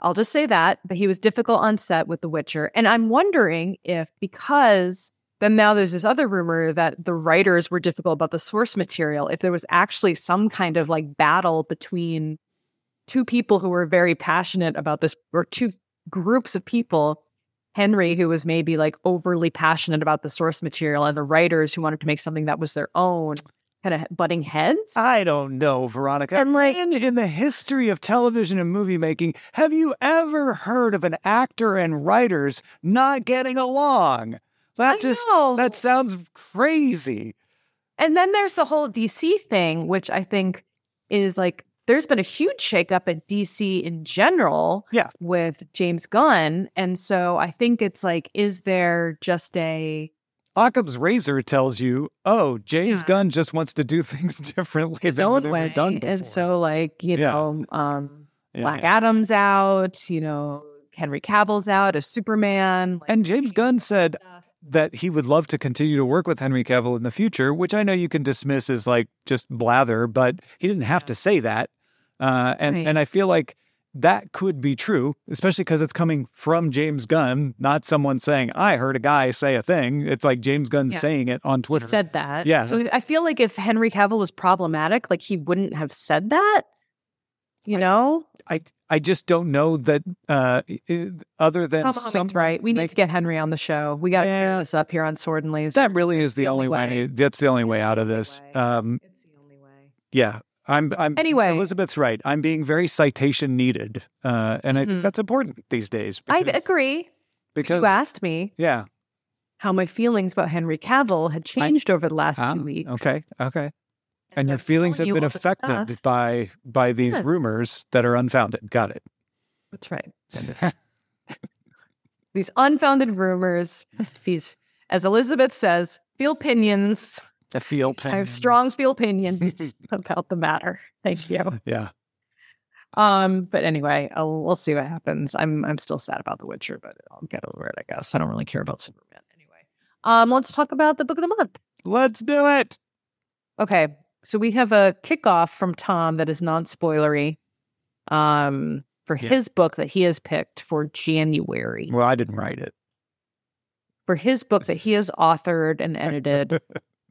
I'll 0.00 0.14
just 0.14 0.32
say 0.32 0.46
that 0.46 0.80
that 0.88 0.96
he 0.96 1.06
was 1.06 1.18
difficult 1.18 1.60
on 1.60 1.78
set 1.78 2.08
with 2.08 2.20
The 2.22 2.28
Witcher, 2.28 2.70
and 2.74 2.86
I'm 2.88 3.08
wondering 3.08 3.76
if 3.84 4.08
because 4.20 5.12
then 5.40 5.56
now 5.56 5.74
there's 5.74 5.92
this 5.92 6.04
other 6.04 6.28
rumor 6.28 6.72
that 6.72 7.04
the 7.04 7.14
writers 7.14 7.70
were 7.70 7.80
difficult 7.80 8.12
about 8.14 8.30
the 8.32 8.38
source 8.38 8.76
material. 8.76 9.26
If 9.28 9.40
there 9.40 9.50
was 9.52 9.64
actually 9.70 10.14
some 10.16 10.48
kind 10.48 10.76
of 10.76 10.88
like 10.88 11.16
battle 11.16 11.62
between 11.64 12.38
two 13.08 13.24
people 13.24 13.58
who 13.58 13.68
were 13.68 13.86
very 13.86 14.14
passionate 14.14 14.76
about 14.76 15.00
this, 15.00 15.14
or 15.32 15.44
two 15.44 15.72
groups 16.10 16.54
of 16.56 16.64
people. 16.64 17.22
Henry, 17.74 18.14
who 18.14 18.28
was 18.28 18.44
maybe 18.44 18.76
like 18.76 18.96
overly 19.04 19.50
passionate 19.50 20.02
about 20.02 20.22
the 20.22 20.28
source 20.28 20.62
material, 20.62 21.04
and 21.04 21.16
the 21.16 21.22
writers 21.22 21.74
who 21.74 21.82
wanted 21.82 22.00
to 22.00 22.06
make 22.06 22.20
something 22.20 22.44
that 22.46 22.58
was 22.58 22.74
their 22.74 22.88
own, 22.94 23.36
kind 23.82 23.94
of 23.94 24.06
butting 24.16 24.42
heads. 24.42 24.92
I 24.96 25.24
don't 25.24 25.58
know, 25.58 25.88
Veronica. 25.88 26.36
And, 26.38 26.52
like- 26.52 26.76
in, 26.76 26.92
in 26.92 27.14
the 27.14 27.26
history 27.26 27.88
of 27.88 28.00
television 28.00 28.58
and 28.58 28.70
movie 28.70 28.98
making, 28.98 29.34
have 29.54 29.72
you 29.72 29.94
ever 30.00 30.54
heard 30.54 30.94
of 30.94 31.02
an 31.04 31.16
actor 31.24 31.76
and 31.76 32.04
writers 32.06 32.62
not 32.82 33.24
getting 33.24 33.56
along? 33.58 34.38
That 34.76 34.94
I 34.94 34.98
just 34.98 35.26
know. 35.28 35.56
that 35.56 35.74
sounds 35.74 36.16
crazy. 36.34 37.34
And 37.98 38.16
then 38.16 38.32
there's 38.32 38.54
the 38.54 38.64
whole 38.64 38.88
DC 38.88 39.40
thing, 39.42 39.86
which 39.86 40.10
I 40.10 40.22
think 40.22 40.64
is 41.10 41.36
like 41.36 41.64
there's 41.86 42.06
been 42.06 42.18
a 42.18 42.22
huge 42.22 42.58
shakeup 42.58 43.02
at 43.08 43.26
DC 43.28 43.82
in 43.82 44.04
general 44.04 44.86
Yeah. 44.92 45.10
with 45.20 45.62
James 45.72 46.06
Gunn. 46.06 46.68
And 46.76 46.98
so 46.98 47.36
I 47.38 47.50
think 47.50 47.82
it's 47.82 48.04
like, 48.04 48.30
is 48.34 48.60
there 48.60 49.18
just 49.20 49.56
a 49.56 50.10
Occam's 50.54 50.98
razor 50.98 51.40
tells 51.40 51.80
you, 51.80 52.10
oh, 52.26 52.58
James 52.58 53.00
Yeah. 53.00 53.06
Gunn 53.06 53.30
just 53.30 53.54
wants 53.54 53.72
to 53.74 53.84
do 53.84 54.02
things 54.12 54.36
differently 54.36 54.98
his 55.02 55.16
than 55.16 55.24
own 55.26 55.48
way? 55.50 55.70
done 55.70 55.94
before. 55.94 56.10
And 56.10 56.26
so 56.26 56.60
like, 56.60 57.02
you 57.02 57.16
Yeah. 57.16 57.30
know, 57.32 57.64
um 57.70 58.26
Yeah, 58.54 58.60
Black. 58.62 58.84
Adam's 58.84 59.30
out, 59.30 59.96
you 60.10 60.20
know, 60.20 60.62
Henry 60.94 61.20
Cavill's 61.22 61.68
out 61.68 61.96
as 61.96 62.06
Superman. 62.06 62.98
like, 63.00 63.08
And 63.08 63.24
James 63.24 63.52
Gunn 63.52 63.78
said. 63.78 64.16
That 64.68 64.94
he 64.96 65.10
would 65.10 65.26
love 65.26 65.46
to 65.48 65.58
continue 65.58 65.96
to 65.96 66.04
work 66.04 66.26
with 66.26 66.38
Henry 66.38 66.62
Cavill 66.64 66.96
in 66.96 67.02
the 67.02 67.10
future, 67.10 67.52
which 67.52 67.74
I 67.74 67.82
know 67.82 67.92
you 67.92 68.08
can 68.08 68.22
dismiss 68.22 68.70
as 68.70 68.86
like 68.86 69.08
just 69.26 69.48
blather, 69.50 70.06
but 70.06 70.36
he 70.58 70.68
didn't 70.68 70.84
have 70.84 71.04
to 71.06 71.14
say 71.14 71.40
that. 71.40 71.70
Uh, 72.20 72.54
and 72.58 72.76
Right. 72.76 72.86
and 72.86 72.98
I 72.98 73.04
feel 73.04 73.26
like 73.26 73.56
that 73.94 74.32
could 74.32 74.60
be 74.62 74.74
true, 74.74 75.14
especially 75.28 75.64
because 75.64 75.82
it's 75.82 75.92
coming 75.92 76.26
from 76.32 76.70
James 76.70 77.04
Gunn, 77.04 77.54
not 77.58 77.84
someone 77.84 78.18
saying, 78.20 78.50
"I 78.54 78.76
heard 78.76 78.96
a 78.96 79.00
guy 79.00 79.32
say 79.32 79.54
a 79.54 79.62
thing." 79.62 80.00
It's 80.06 80.24
like 80.24 80.40
James 80.40 80.68
Gunn 80.70 80.90
Yeah. 80.90 80.98
saying 80.98 81.28
it 81.28 81.40
on 81.44 81.58
He 81.58 81.62
Twitter. 81.64 81.88
said 81.88 82.12
that. 82.14 82.46
Yeah. 82.46 82.64
So 82.64 82.88
I 82.92 83.00
feel 83.00 83.22
like 83.22 83.38
if 83.40 83.56
Henry 83.56 83.90
Cavill 83.90 84.18
was 84.18 84.30
problematic, 84.30 85.10
like 85.10 85.20
he 85.22 85.36
wouldn't 85.36 85.74
have 85.74 85.92
said 85.92 86.30
that. 86.30 86.62
You 87.64 87.78
know? 87.78 88.24
I 88.48 88.60
I 88.90 88.98
just 88.98 89.26
don't 89.26 89.50
know 89.52 89.76
that 89.76 90.02
uh, 90.28 90.62
other 91.38 91.66
than 91.66 91.84
Tom 91.84 91.92
some 91.92 92.28
right. 92.28 92.60
We 92.62 92.72
need 92.72 92.78
make- 92.80 92.90
to 92.90 92.96
get 92.96 93.08
Henry 93.10 93.38
on 93.38 93.50
the 93.50 93.56
show. 93.56 93.96
We 94.00 94.10
got 94.10 94.22
to 94.24 94.28
Yeah. 94.28 94.58
this 94.58 94.74
up 94.74 94.90
here 94.90 95.04
on 95.04 95.16
Sword 95.16 95.44
and 95.44 95.52
Laser. 95.52 95.74
that 95.80 95.92
really 95.92 96.18
is 96.20 96.34
the, 96.34 96.44
the 96.44 96.48
only 96.50 96.68
way. 96.68 96.86
way. 96.88 97.06
That's 97.06 97.38
the 97.38 97.46
only 97.46 97.64
way 97.64 97.80
out 97.80 97.98
of 97.98 98.08
this. 98.08 98.42
Um, 98.54 98.98
it's 99.04 99.22
the 99.22 99.30
only 99.40 99.56
way. 99.56 99.92
yeah, 100.10 100.40
I'm. 100.66 100.92
I'm. 100.98 101.14
Anyway. 101.18 101.50
Elizabeth's 101.50 101.96
right. 101.96 102.20
I'm 102.24 102.40
being 102.40 102.64
very 102.64 102.88
citation 102.88 103.56
needed, 103.56 104.02
uh, 104.24 104.58
and 104.64 104.76
I 104.78 104.84
think 104.86 104.98
Mhm. 104.98 105.02
that's 105.02 105.18
important 105.20 105.64
these 105.70 105.88
days. 105.88 106.20
I 106.28 106.40
agree. 106.40 107.08
because 107.54 107.80
you 107.82 107.86
asked 107.86 108.22
me 108.22 108.54
yeah. 108.58 108.86
how 109.58 109.72
my 109.72 109.86
feelings 109.86 110.32
about 110.32 110.48
Henry 110.48 110.78
Cavill 110.78 111.32
had 111.32 111.44
changed 111.44 111.90
over 111.90 112.08
the 112.08 112.14
last 112.14 112.38
Ah, 112.40 112.54
two 112.54 112.62
weeks. 112.62 112.90
okay. 112.90 113.22
Okay. 113.40 113.70
And 114.36 114.46
so 114.46 114.50
your 114.50 114.54
I'm 114.54 114.58
feelings 114.58 114.98
have 114.98 115.06
you 115.06 115.14
been 115.14 115.24
affected 115.24 115.66
stuff. 115.88 116.02
by 116.02 116.50
by 116.64 116.92
these 116.92 117.14
Yes. 117.14 117.24
rumors 117.24 117.86
that 117.92 118.04
are 118.04 118.14
unfounded. 118.16 118.70
Got 118.70 118.90
it. 118.92 119.02
That's 119.70 119.90
right. 119.90 120.10
These 122.34 122.48
unfounded 122.56 123.16
rumors, 123.18 123.84
these, 124.24 124.56
as 124.88 125.04
Elizabeth 125.04 125.52
says, 125.52 126.00
feel 126.16 126.32
opinions. 126.32 127.20
I 127.54 127.58
feel 127.58 127.94
I 128.06 128.08
have 128.08 128.28
strong 128.30 128.70
feel 128.70 128.90
opinions 128.92 129.74
about 129.92 130.30
the 130.30 130.36
matter. 130.36 130.80
Thank 131.04 131.28
you. 131.28 131.60
Yeah. 131.66 131.88
Um, 132.94 133.44
but 133.44 133.64
anyway, 133.64 134.10
I'll, 134.16 134.42
we'll 134.42 134.56
see 134.56 134.74
what 134.74 134.86
happens. 134.86 135.34
I'm 135.34 135.62
I'm 135.66 135.76
still 135.76 135.98
sad 135.98 136.20
about 136.20 136.38
The 136.38 136.46
Witcher, 136.46 136.78
but 136.82 136.96
I'll 137.10 137.20
get 137.28 137.44
over 137.54 137.66
it. 137.66 137.74
I 137.76 137.94
guess 137.94 138.14
I 138.14 138.18
don't 138.18 138.28
really 138.30 138.46
care 138.46 138.62
about 138.62 138.80
Superman 138.80 139.20
anyway. 139.36 139.66
Um, 140.04 140.30
let's 140.30 140.52
talk 140.52 140.72
about 140.72 140.96
the 140.96 141.04
book 141.04 141.18
of 141.18 141.22
the 141.22 141.34
month. 141.36 141.58
Let's 141.84 142.20
do 142.20 142.46
it. 142.48 142.78
Okay, 143.58 143.88
so 144.24 144.38
we 144.38 144.50
have 144.52 144.72
a 144.72 144.94
kickoff 145.02 145.50
from 145.50 145.74
Tom 145.74 146.16
that 146.16 146.28
is 146.28 146.40
non-spoilery. 146.42 147.36
Um, 148.08 148.84
for 149.04 149.16
Yeah. 149.16 149.28
his 149.30 149.48
book 149.48 149.76
that 149.76 149.88
he 149.88 150.02
has 150.02 150.18
picked 150.18 150.60
for 150.60 150.86
January. 150.86 151.88
Well, 151.92 152.06
I 152.06 152.14
didn't 152.14 152.36
write 152.36 152.58
it. 152.58 152.72
For 154.06 154.16
his 154.16 154.42
book 154.42 154.66
that 154.66 154.76
he 154.78 154.92
has 154.92 155.10
authored 155.18 155.80
and 155.80 155.96
edited 155.98 156.60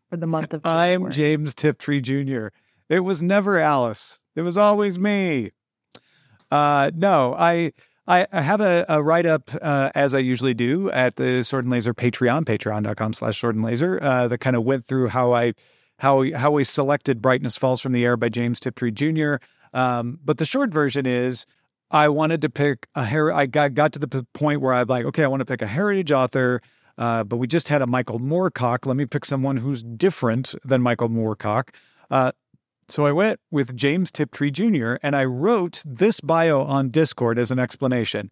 for 0.10 0.18
the 0.18 0.28
month 0.28 0.54
of 0.54 0.64
January. 0.64 0.94
I'm 1.06 1.12
James 1.12 1.54
Tiptree 1.54 2.02
Jr. 2.02 2.48
It 2.90 3.02
was 3.02 3.22
never 3.22 3.58
Alice. 3.58 4.22
It 4.36 4.42
was 4.42 4.58
always 4.58 4.98
me. 5.00 5.52
Uh, 6.50 6.92
no, 6.96 7.36
I 7.38 7.72
I, 8.08 8.28
I 8.32 8.42
have 8.42 8.60
a, 8.62 8.86
a 8.90 9.02
write 9.02 9.26
up 9.26 9.50
uh, 9.62 9.92
as 9.96 10.14
I 10.14 10.20
usually 10.20 10.54
do 10.54 10.90
at 10.92 11.16
the 11.16 11.44
Sword 11.44 11.66
and 11.66 11.72
Laser 11.72 11.94
Patreon, 11.94 12.44
patreon.com 12.46 13.14
slash 13.14 13.40
sword 13.40 13.56
and 13.56 13.64
laser, 13.64 14.00
uh, 14.02 14.28
that 14.28 14.40
kind 14.40 14.56
of 14.56 14.64
went 14.64 14.84
through 14.86 15.08
how 15.10 15.34
I 15.34 15.54
how 16.02 16.22
we, 16.22 16.32
how 16.32 16.50
we 16.50 16.64
selected 16.64 17.22
Brightness 17.22 17.58
Falls 17.58 17.80
from 17.80 17.92
the 17.92 18.04
Air 18.04 18.18
by 18.18 18.28
James 18.28 18.60
Tiptree 18.60 18.90
Jr. 18.90 19.36
Um, 19.72 20.18
but 20.26 20.40
the 20.40 20.46
short 20.46 20.74
version 20.74 21.06
is 21.06 21.46
I 21.92 22.10
wanted 22.10 22.42
to 22.42 22.50
pick 22.50 22.88
a 22.96 23.06
her- 23.06 23.32
I 23.32 23.46
got 23.46 23.76
got 23.76 23.94
to 23.94 24.00
the 24.00 24.08
p- 24.08 24.26
point 24.34 24.62
where 24.62 24.74
I'm 24.74 24.88
like, 24.88 25.06
okay, 25.06 25.24
I 25.24 25.28
want 25.28 25.42
to 25.42 25.46
pick 25.46 25.62
a 25.62 25.68
heritage 25.68 26.12
author. 26.12 26.60
Uh, 26.98 27.24
but 27.24 27.38
we 27.38 27.46
just 27.46 27.68
had 27.68 27.84
a 27.84 27.88
Michael 27.88 28.20
Moorcock. 28.20 28.88
Let 28.88 28.98
me 28.98 29.06
pick 29.06 29.26
someone 29.26 29.58
who's 29.58 29.84
different 29.84 30.56
than 30.66 30.82
Michael 30.82 31.08
Moorcock. 31.10 31.70
Uh, 32.10 32.32
so 32.90 33.06
I 33.06 33.12
went 33.12 33.40
with 33.52 33.76
James 33.76 34.12
Tiptree 34.12 34.50
Jr. 34.50 34.96
and 35.04 35.16
I 35.16 35.26
wrote 35.26 35.84
this 35.86 36.20
bio 36.20 36.62
on 36.62 36.90
Discord 36.90 37.38
as 37.38 37.52
an 37.52 37.60
explanation. 37.60 38.32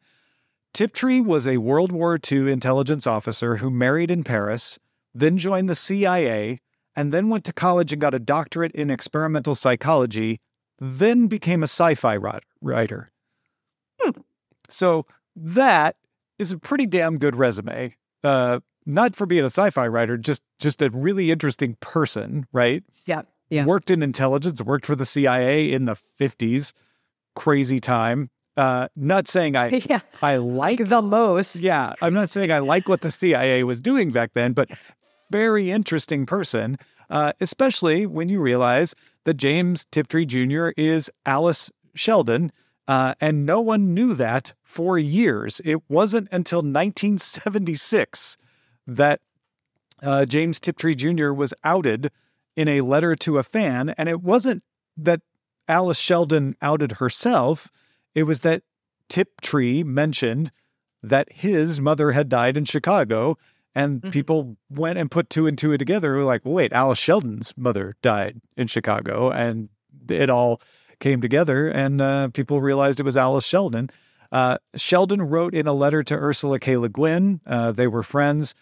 Tiptree 0.74 1.22
was 1.22 1.46
a 1.46 1.58
World 1.58 1.92
War 1.92 2.18
II 2.32 2.52
intelligence 2.52 3.06
officer 3.06 3.58
who 3.58 3.70
married 3.70 4.10
in 4.10 4.24
Paris, 4.24 4.80
then 5.14 5.38
joined 5.38 5.70
the 5.70 5.76
CIA, 5.76 6.62
and 7.00 7.14
then 7.14 7.30
went 7.30 7.46
to 7.46 7.54
college 7.54 7.94
and 7.94 8.02
got 8.02 8.14
a 8.14 8.20
doctorate 8.20 8.74
in 8.74 8.90
experimental 8.90 9.56
psychology, 9.56 10.42
then 10.80 11.28
became 11.28 11.64
a 11.64 11.68
sci 11.68 11.96
fi 11.96 12.18
writer. 12.62 13.12
Hmm. 14.02 14.20
So 14.68 15.06
that 15.34 15.96
is 16.40 16.52
a 16.52 16.58
pretty 16.58 16.86
damn 16.86 17.18
good 17.18 17.38
resume. 17.38 17.96
Uh, 18.22 18.60
not 18.86 19.16
for 19.16 19.26
being 19.26 19.44
a 19.44 19.46
sci-fi 19.46 19.88
writer, 19.88 20.18
just 20.18 20.42
just 20.60 20.82
a 20.82 20.90
really 20.90 21.32
interesting 21.32 21.78
person, 21.80 22.46
right? 22.52 22.84
Yeah. 23.06 23.22
Yeah. 23.50 23.66
Worked 23.66 23.92
in 23.92 24.04
intelligence, 24.04 24.62
worked 24.62 24.86
for 24.86 24.96
the 24.96 25.06
CIA 25.06 25.72
in 25.72 25.86
the 25.86 25.96
fifties. 25.96 26.74
Crazy 27.36 27.80
time. 27.80 28.30
Uh, 28.58 28.90
not 28.98 29.28
saying 29.28 29.56
I 29.56 29.70
yeah, 29.90 30.02
I 30.22 30.36
like 30.36 30.90
the 30.90 31.02
most. 31.02 31.56
yeah, 31.58 31.94
I'm 32.02 32.14
not 32.14 32.30
saying 32.30 32.52
I 32.52 32.60
like 32.60 32.90
what 32.90 33.02
the 33.02 33.12
CIA 33.12 33.64
was 33.64 33.80
doing 33.80 34.12
back 34.12 34.34
then, 34.34 34.52
but 34.52 34.70
very 35.30 35.72
interesting 35.72 36.26
person, 36.26 36.78
uh, 37.10 37.34
especially 37.40 38.06
when 38.06 38.30
you 38.30 38.40
realize 38.40 38.96
that 39.26 39.36
James 39.36 39.86
Tiptree 39.92 40.26
Jr. 40.26 40.70
is 40.78 41.10
Alice 41.26 41.72
Sheldon, 41.94 42.52
uh, 42.88 43.14
and 43.22 43.46
no 43.46 43.62
one 43.62 43.94
knew 43.94 44.14
that 44.16 44.54
for 44.64 44.98
years. 44.98 45.62
It 45.64 45.88
wasn't 45.90 46.28
until 46.32 46.60
1976 46.60 48.38
that 48.88 49.22
uh, 50.02 50.26
James 50.26 50.60
Tiptree 50.60 50.96
Jr. 50.96 51.32
was 51.32 51.54
outed 51.64 52.12
in 52.56 52.68
a 52.68 52.82
letter 52.82 53.16
to 53.16 53.38
a 53.38 53.44
fan, 53.44 53.90
and 53.90 54.10
it 54.10 54.22
wasn't 54.22 54.64
that 54.98 55.22
Alice 55.68 56.00
Sheldon 56.00 56.56
outed 56.62 56.94
herself. 56.94 57.72
It 58.16 58.24
was 58.24 58.40
that 58.42 58.64
Tiptree 59.08 59.84
mentioned 59.84 60.52
that 61.02 61.32
his 61.32 61.80
mother 61.80 62.12
had 62.12 62.28
died 62.28 62.58
in 62.58 62.66
Chicago, 62.66 63.38
and 63.76 64.02
Mhm. 64.02 64.12
people 64.12 64.58
went 64.70 64.98
and 65.00 65.10
put 65.12 65.30
two 65.30 65.48
and 65.48 65.58
two 65.58 65.78
together. 65.78 66.14
Were 66.14 66.24
like, 66.24 66.44
well, 66.46 66.54
wait, 66.56 66.74
Alice 66.74 67.00
Sheldon's 67.00 67.54
mother 67.58 67.96
died 68.02 68.42
in 68.58 68.68
Chicago, 68.68 69.32
and 69.32 69.70
it 70.10 70.30
all 70.30 70.62
came 71.00 71.22
together, 71.22 71.68
and 71.70 72.02
uh, 72.02 72.28
people 72.30 72.62
realized 72.62 73.00
it 73.00 73.04
was 73.04 73.16
Alice 73.18 73.46
Sheldon. 73.46 73.90
Uh, 74.32 74.58
Sheldon 74.76 75.22
wrote 75.22 75.54
in 75.56 75.66
a 75.68 75.74
letter 75.74 76.04
to 76.04 76.14
Ursula 76.16 76.60
K. 76.60 76.78
Le 76.78 76.90
Guin. 76.90 77.40
Uh, 77.48 77.72
they 77.72 77.88
were 77.88 78.04
friends. 78.04 78.54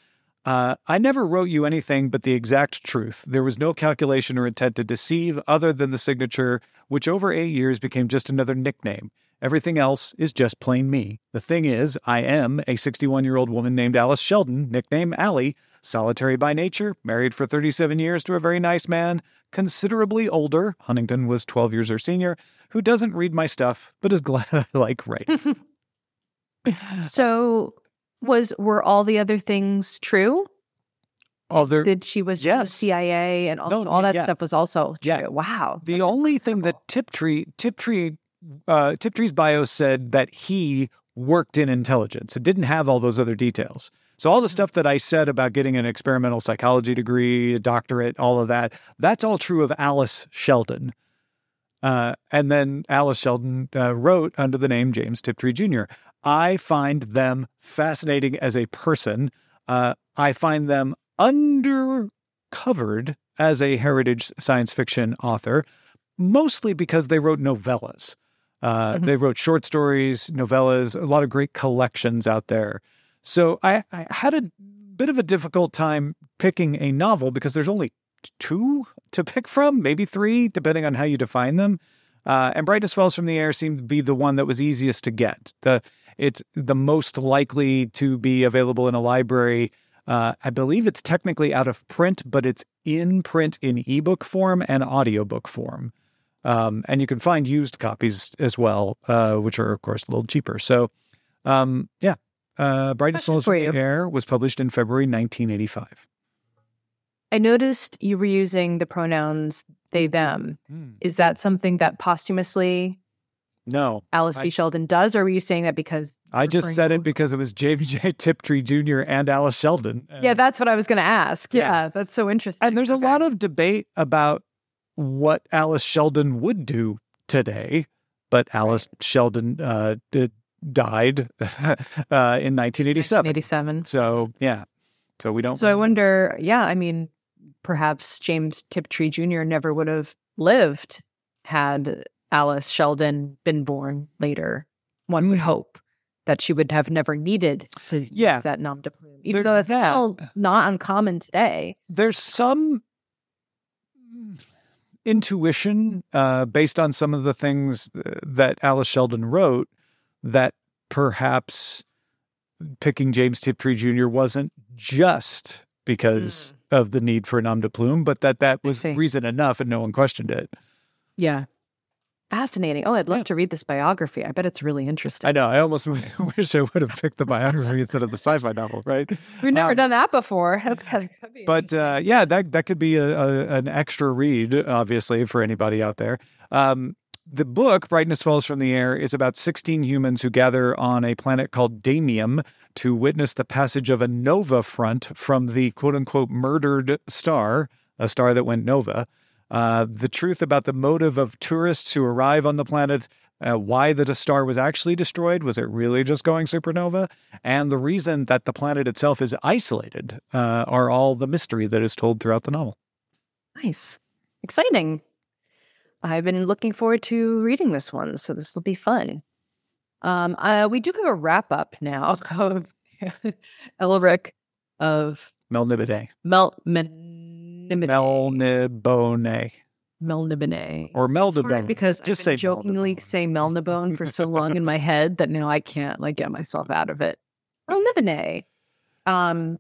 Uh, 0.45 0.75
I 0.87 0.97
never 0.97 1.25
wrote 1.27 1.49
you 1.49 1.65
anything 1.65 2.07
but 2.09 2.23
the 2.23 2.31
exact 2.33 2.83
truth. 2.85 3.25
There 3.27 3.43
was 3.43 3.57
no 3.59 3.73
calculation 3.73 4.37
or 4.37 4.47
intent 4.47 4.77
to 4.77 4.83
deceive 4.85 5.39
other 5.45 5.73
than 5.73 5.91
the 5.91 5.97
signature, 5.97 6.61
which 6.87 7.07
over 7.07 7.33
eight 7.33 7.49
years 7.51 7.79
became 7.79 8.07
just 8.07 8.29
another 8.29 8.53
nickname. 8.55 9.11
Everything 9.41 9.78
else 9.78 10.15
is 10.17 10.34
just 10.34 10.60
plain 10.60 10.89
me. 10.89 11.19
The 11.32 11.39
thing 11.39 11.65
is, 11.65 11.97
I 12.06 12.21
am 12.21 12.60
a 12.67 12.76
61 12.76 13.23
year 13.23 13.36
old 13.36 13.50
woman 13.50 13.76
named 13.76 13.95
Alice 13.95 14.19
Sheldon, 14.19 14.69
nickname 14.71 15.13
Allie, 15.17 15.56
solitary 15.82 16.38
by 16.38 16.54
nature, 16.54 16.95
married 17.04 17.36
for 17.36 17.45
37 17.45 18.00
years 18.00 18.23
to 18.26 18.34
a 18.34 18.39
very 18.39 18.60
nice 18.60 18.88
man, 18.88 19.21
considerably 19.52 20.28
older, 20.28 20.76
Huntington 20.82 21.28
was 21.28 21.45
12 21.45 21.71
years 21.73 21.89
her 21.89 22.00
senior, 22.00 22.36
who 22.71 22.82
doesn't 22.82 23.13
read 23.13 23.34
my 23.34 23.45
stuff, 23.45 23.93
but 24.02 24.12
is 24.12 24.21
glad 24.32 24.47
I 24.52 24.65
like 24.73 25.06
writing. 25.06 25.56
So 27.04 27.76
was 28.21 28.54
were 28.58 28.84
all 28.84 29.04
the 29.04 29.19
other 29.19 29.38
things 29.39 30.00
true? 30.00 30.45
Other, 31.50 31.84
Did 31.84 32.04
she 32.04 32.21
was 32.21 32.43
Yes. 32.43 32.73
CIA 32.73 33.47
and 33.47 33.60
also 33.62 33.84
No, 33.86 33.89
all 33.89 34.02
that 34.02 34.15
yeah. 34.15 34.23
stuff 34.23 34.41
was 34.41 34.52
also 34.52 34.95
true. 35.02 35.10
Yeah. 35.10 35.28
Wow. 35.28 35.80
The 35.84 36.02
only 36.02 36.38
thing 36.39 36.63
that 36.63 36.86
Tiptree 36.89 37.45
Tiptree 37.58 38.17
uh, 38.67 38.95
Tiptree's 39.00 39.32
bio 39.32 39.65
said 39.65 40.12
that 40.12 40.34
he 40.34 40.89
worked 41.15 41.58
in 41.58 41.69
intelligence. 41.69 42.36
It 42.36 42.43
didn't 42.43 42.63
have 42.63 42.88
all 42.88 43.00
those 43.00 43.19
other 43.19 43.36
details. 43.36 43.91
So 44.17 44.32
all 44.32 44.41
the 44.41 44.50
stuff 44.50 44.71
that 44.73 44.88
I 44.88 44.97
said 44.97 45.30
about 45.30 45.54
getting 45.54 45.78
an 45.78 45.86
experimental 45.86 46.41
psychology 46.41 46.95
degree, 46.95 47.54
a 47.54 47.60
doctorate, 47.60 48.17
all 48.17 48.39
of 48.39 48.47
that, 48.47 48.73
that's 48.97 49.23
all 49.23 49.38
true 49.38 49.63
of 49.63 49.71
Alice 49.78 50.28
Sheldon. 50.32 50.93
Uh, 51.84 52.15
and 52.32 52.52
then 52.52 52.84
Alice 52.89 53.19
Sheldon 53.19 53.69
uh, 53.76 53.95
wrote 53.95 54.34
under 54.38 54.58
the 54.58 54.67
name 54.67 54.91
James 54.91 55.21
Tiptree 55.21 55.54
Jr. 55.54 55.84
I 56.23 56.58
find 56.58 57.04
them 57.04 57.45
fascinating 57.60 58.36
as 58.39 58.56
a 58.56 58.65
person. 58.67 59.30
Uh, 59.67 59.93
I 60.15 60.34
find 60.34 60.67
them 60.67 60.95
undercovered 61.19 63.15
as 63.38 63.62
a 63.62 63.78
heritage 63.78 64.32
science 64.39 64.73
fiction 64.73 65.15
author, 65.21 65.63
mostly 66.17 66.73
because 66.73 67.08
they 67.08 67.19
wrote 67.19 67.39
novellas. 67.39 68.15
Uh, 68.61 68.95
Mhm. 68.95 69.05
They 69.05 69.15
wrote 69.15 69.37
short 69.37 69.65
stories, 69.65 70.29
novellas, 70.31 70.99
a 70.99 71.05
lot 71.05 71.23
of 71.23 71.29
great 71.29 71.53
collections 71.53 72.25
out 72.27 72.47
there. 72.47 72.81
So 73.21 73.59
I, 73.61 73.83
I 73.91 74.07
had 74.09 74.33
a 74.33 74.43
bit 74.95 75.09
of 75.09 75.17
a 75.17 75.23
difficult 75.23 75.73
time 75.73 76.15
picking 76.39 76.81
a 76.81 76.91
novel 76.91 77.31
because 77.31 77.53
there's 77.53 77.67
only 77.67 77.91
two 78.39 78.85
to 79.11 79.23
pick 79.23 79.47
from, 79.47 79.81
maybe 79.81 80.05
three, 80.05 80.47
depending 80.47 80.85
on 80.85 80.95
how 80.95 81.03
you 81.03 81.17
define 81.17 81.55
them. 81.57 81.79
Uh, 82.25 82.51
and 82.55 82.65
Brightness 82.65 82.93
Falls 82.93 83.15
from 83.15 83.25
the 83.25 83.37
Air 83.37 83.53
seemed 83.53 83.77
to 83.77 83.83
be 83.83 84.01
the 84.01 84.15
one 84.15 84.35
that 84.37 84.45
was 84.45 84.61
easiest 84.61 85.03
to 85.05 85.11
get. 85.11 85.53
The 85.61 85.81
it's 86.17 86.41
the 86.55 86.75
most 86.75 87.17
likely 87.17 87.85
to 87.87 88.17
be 88.17 88.43
available 88.43 88.87
in 88.87 88.95
a 88.95 88.99
library. 88.99 89.71
Uh, 90.07 90.33
I 90.43 90.49
believe 90.49 90.87
it's 90.87 91.01
technically 91.01 91.53
out 91.53 91.67
of 91.67 91.87
print, 91.87 92.23
but 92.25 92.45
it's 92.45 92.65
in 92.85 93.21
print 93.21 93.59
in 93.61 93.83
ebook 93.85 94.23
form 94.23 94.63
and 94.67 94.83
audiobook 94.83 95.47
form. 95.47 95.93
Um, 96.47 96.83
and 96.88 97.01
you 97.01 97.07
can 97.07 97.19
find 97.19 97.45
used 97.47 97.77
copies 97.77 98.31
as 98.39 98.57
well, 98.57 98.97
uh, 99.07 99.36
which 99.36 99.60
are, 99.60 99.73
of 99.73 99.81
course, 99.81 100.03
a 100.07 100.12
little 100.12 100.25
cheaper. 100.25 100.57
So, 100.60 100.89
um, 101.43 101.89
yeah, 101.99 102.15
uh, 102.57 102.93
Brightness 102.93 103.25
Question 103.25 103.41
Falls 103.41 103.62
you. 103.65 103.71
the 103.73 103.77
Air 103.77 104.07
was 104.07 104.23
published 104.23 104.60
in 104.62 104.69
February 104.69 105.03
1985. 105.03 106.07
I 107.33 107.38
noticed 107.38 108.01
you 108.01 108.17
were 108.17 108.25
using 108.25 108.77
the 108.77 108.86
pronouns 108.86 109.65
they 109.91 110.07
them. 110.07 110.57
Is 111.01 111.17
that 111.17 111.39
something 111.39 111.77
that 111.77 111.99
posthumously 111.99 112.97
No, 113.65 114.03
Alice 114.13 114.38
I- 114.38 114.43
B. 114.43 114.49
Sheldon 114.49 114.86
does, 114.86 115.15
or 115.15 115.23
were 115.23 115.29
you 115.29 115.41
saying 115.41 115.63
that 115.63 115.75
because 115.75 116.17
I 116.31 116.47
just 116.47 116.73
said 116.73 116.91
it 116.93 117.03
because 117.03 117.33
it 117.33 117.38
was 117.38 117.51
James 117.51 117.88
J. 117.88 118.13
Tiptree 118.13 118.62
Jr. 118.62 119.01
and 119.01 119.27
Alice 119.27 119.60
Sheldon. 119.60 120.07
Yeah, 120.21 120.33
that's 120.33 120.60
what 120.60 120.69
I 120.69 120.75
was 120.75 120.88
gonna 120.88 121.01
ask. 121.01 121.53
Yeah. 121.53 121.62
Yeah, 121.83 121.89
that's 121.89 122.13
so 122.13 122.29
interesting. 122.29 122.65
And 122.65 122.77
there's 122.77 122.89
a 122.89 122.95
lot 122.95 123.21
of 123.21 123.38
debate 123.38 123.88
about 123.97 124.43
what 124.97 125.45
Alice 125.51 125.83
Sheldon 125.83 126.41
would 126.41 126.65
do 126.65 126.97
today, 127.27 127.86
but 128.29 128.47
Alice 128.53 128.88
Sheldon 128.99 129.62
uh, 129.62 129.95
did, 130.12 130.31
died 130.73 131.29
uh, 131.39 132.39
in 132.41 132.55
1987. 132.57 133.29
87. 133.29 133.86
So 133.86 134.33
yeah, 134.39 134.65
so 135.19 135.31
we 135.31 135.41
don't. 135.41 135.55
So 135.55 135.69
I 135.69 135.75
wonder, 135.75 136.36
yeah, 136.39 136.63
I 136.63 136.73
mean, 136.75 137.10
perhaps 137.63 138.19
James 138.19 138.63
Tiptree 138.71 139.10
Jr. 139.12 139.43
never 139.43 139.73
would 139.73 139.88
have 139.88 140.15
lived 140.36 141.01
had 141.45 142.03
Alice 142.31 142.67
Sheldon 142.69 143.38
been 143.43 143.63
born 143.63 144.07
later. 144.19 144.65
One 145.05 145.29
would 145.29 145.39
hope 145.39 145.79
that 146.25 146.41
she 146.41 146.51
would 146.53 146.71
have 146.71 146.89
never 146.89 147.15
needed 147.15 147.69
to 147.86 147.99
Yeah. 148.12 148.36
use 148.38 148.43
that 148.43 148.60
nom 148.60 148.81
de 148.81 148.89
plume, 148.91 149.21
even 149.23 149.43
There's 149.43 149.43
though 149.45 149.53
that's 149.53 149.67
that. 149.69 149.91
still 149.91 150.17
not 150.36 150.67
uncommon 150.67 151.19
today. 151.19 151.77
There's 151.88 152.17
some. 152.17 152.81
Intuition 155.07 156.03
uh, 156.13 156.45
based 156.45 156.77
on 156.77 156.91
some 156.91 157.13
of 157.13 157.23
the 157.23 157.33
things 157.33 157.89
uh, 157.95 158.19
that 158.23 158.59
Alice 158.61 158.87
Sheldon 158.87 159.25
wrote 159.25 159.69
that 160.21 160.53
perhaps 160.89 161.83
picking 162.81 163.13
James 163.13 163.39
Tiptree 163.39 163.75
Jr. 163.75 164.07
wasn't 164.07 164.51
just 164.75 165.63
because 165.85 166.53
of 166.69 166.91
the 166.91 166.99
need 166.99 167.25
for 167.25 167.41
nom 167.41 167.61
de 167.61 167.69
plume, 167.69 168.03
but 168.03 168.19
that 168.19 168.39
that 168.39 168.59
was 168.63 168.83
reason 168.83 169.25
enough 169.25 169.61
and 169.61 169.69
no 169.69 169.79
one 169.79 169.93
questioned 169.93 170.29
it. 170.29 170.53
Yeah. 171.15 171.45
Fascinating. 172.29 172.85
Oh, 172.85 172.93
I'd 172.93 173.07
love 173.07 173.19
Yeah. 173.19 173.23
to 173.23 173.35
read 173.35 173.51
this 173.51 173.63
biography. 173.63 174.25
I 174.25 174.31
bet 174.31 174.45
it's 174.45 174.61
really 174.61 174.85
interesting. 174.87 175.27
I 175.27 175.31
know. 175.31 175.47
I 175.47 175.59
almost 175.59 175.87
wish 176.37 176.53
I 176.55 176.61
would 176.61 176.81
have 176.81 176.95
picked 177.01 177.17
the 177.17 177.25
biography 177.25 177.79
instead 177.81 178.03
of 178.03 178.11
the 178.11 178.17
sci-fi 178.17 178.51
novel, 178.51 178.81
right? 178.85 179.09
We've 179.41 179.53
never 179.53 179.69
um, 179.71 179.75
done 179.77 179.89
that 179.91 180.11
before. 180.11 180.61
That's 180.63 180.83
kind 180.83 181.09
of 181.23 181.29
But 181.45 181.71
uh, 181.71 181.99
yeah, 182.03 182.25
that 182.25 182.51
that 182.51 182.65
could 182.65 182.79
be 182.79 182.95
a, 182.95 183.17
a, 183.17 183.47
an 183.47 183.67
extra 183.69 184.11
read, 184.11 184.55
obviously, 184.67 185.23
for 185.25 185.41
anybody 185.41 185.81
out 185.81 185.97
there. 185.97 186.17
Um, 186.51 186.95
the 187.31 187.45
book 187.45 187.87
"Brightness 187.89 188.21
Falls 188.23 188.45
from 188.45 188.59
the 188.59 188.73
Air" 188.73 188.95
is 188.95 189.13
about 189.13 189.35
16 189.37 189.83
humans 189.83 190.21
who 190.21 190.29
gather 190.29 190.77
on 190.79 191.05
a 191.05 191.15
planet 191.15 191.51
called 191.51 191.81
Damiem 191.81 192.45
to 192.75 192.95
witness 192.95 193.33
the 193.33 193.45
passage 193.45 193.89
of 193.89 194.01
a 194.01 194.07
nova 194.07 194.63
front 194.63 195.11
from 195.15 195.47
the 195.47 195.71
"quote-unquote" 195.71 196.29
murdered 196.29 196.99
star, 197.07 197.69
a 197.99 198.09
star 198.09 198.33
that 198.33 198.43
went 198.45 198.65
nova. 198.65 199.07
Uh, 199.49 199.86
the 199.89 200.10
truth 200.10 200.41
about 200.41 200.65
the 200.65 200.73
motive 200.73 201.17
of 201.17 201.39
tourists 201.39 201.93
who 201.93 202.03
arrive 202.03 202.45
on 202.45 202.57
the 202.57 202.65
planet, 202.65 203.07
uh, 203.39 203.57
why 203.57 203.93
the 203.93 204.13
star 204.15 204.43
was 204.43 204.57
actually 204.57 204.95
destroyed, 204.95 205.43
was 205.43 205.57
it 205.57 205.67
really 205.69 206.03
just 206.03 206.23
going 206.23 206.45
supernova? 206.45 207.10
And 207.43 207.71
the 207.71 207.77
reason 207.77 208.25
that 208.25 208.45
the 208.45 208.53
planet 208.53 208.88
itself 208.88 209.21
is 209.21 209.36
isolated 209.43 210.19
uh, 210.33 210.65
are 210.67 210.89
all 210.89 211.15
the 211.15 211.27
mystery 211.27 211.67
that 211.67 211.81
is 211.81 211.95
told 211.95 212.19
throughout 212.19 212.43
the 212.43 212.51
novel. 212.51 212.77
nice. 213.63 213.99
Exciting. 214.43 215.01
I've 216.03 216.23
been 216.23 216.45
looking 216.45 216.73
forward 216.73 217.01
to 217.03 217.39
reading 217.41 217.71
this 217.71 217.91
one, 217.91 218.17
so 218.17 218.33
this 218.33 218.53
will 218.53 218.62
be 218.62 218.75
fun. 218.75 219.23
Um, 220.03 220.36
uh, 220.38 220.67
we 220.69 220.79
do 220.79 220.91
have 220.95 221.05
a 221.05 221.15
wrap 221.15 221.51
up 221.51 221.75
now 221.81 222.15
of 222.38 222.73
Elric 223.81 224.31
of 224.79 225.33
Melnibone. 225.51 226.10
Mel 226.23 226.53
Melnibone. 226.67 227.06
Melnibone. 227.69 229.51
Melnibone. 230.03 230.91
Or 230.93 231.08
Meldibone. 231.08 231.67
because 231.67 231.99
Just 232.01 232.21
I've 232.21 232.23
say 232.25 232.36
jokingly 232.36 232.95
Melnibone. 232.95 233.01
say 233.01 233.27
Melnibone 233.27 233.97
for 233.97 234.06
so 234.06 234.25
long 234.25 234.56
in 234.56 234.63
my 234.63 234.77
head 234.77 235.17
that 235.17 235.30
now 235.30 235.49
I 235.49 235.60
can't 235.60 235.99
like 235.99 236.15
get 236.15 236.32
myself 236.32 236.69
out 236.69 236.89
of 236.89 237.01
it. 237.01 237.17
Melnibone. 237.69 238.43
Um, 239.06 239.58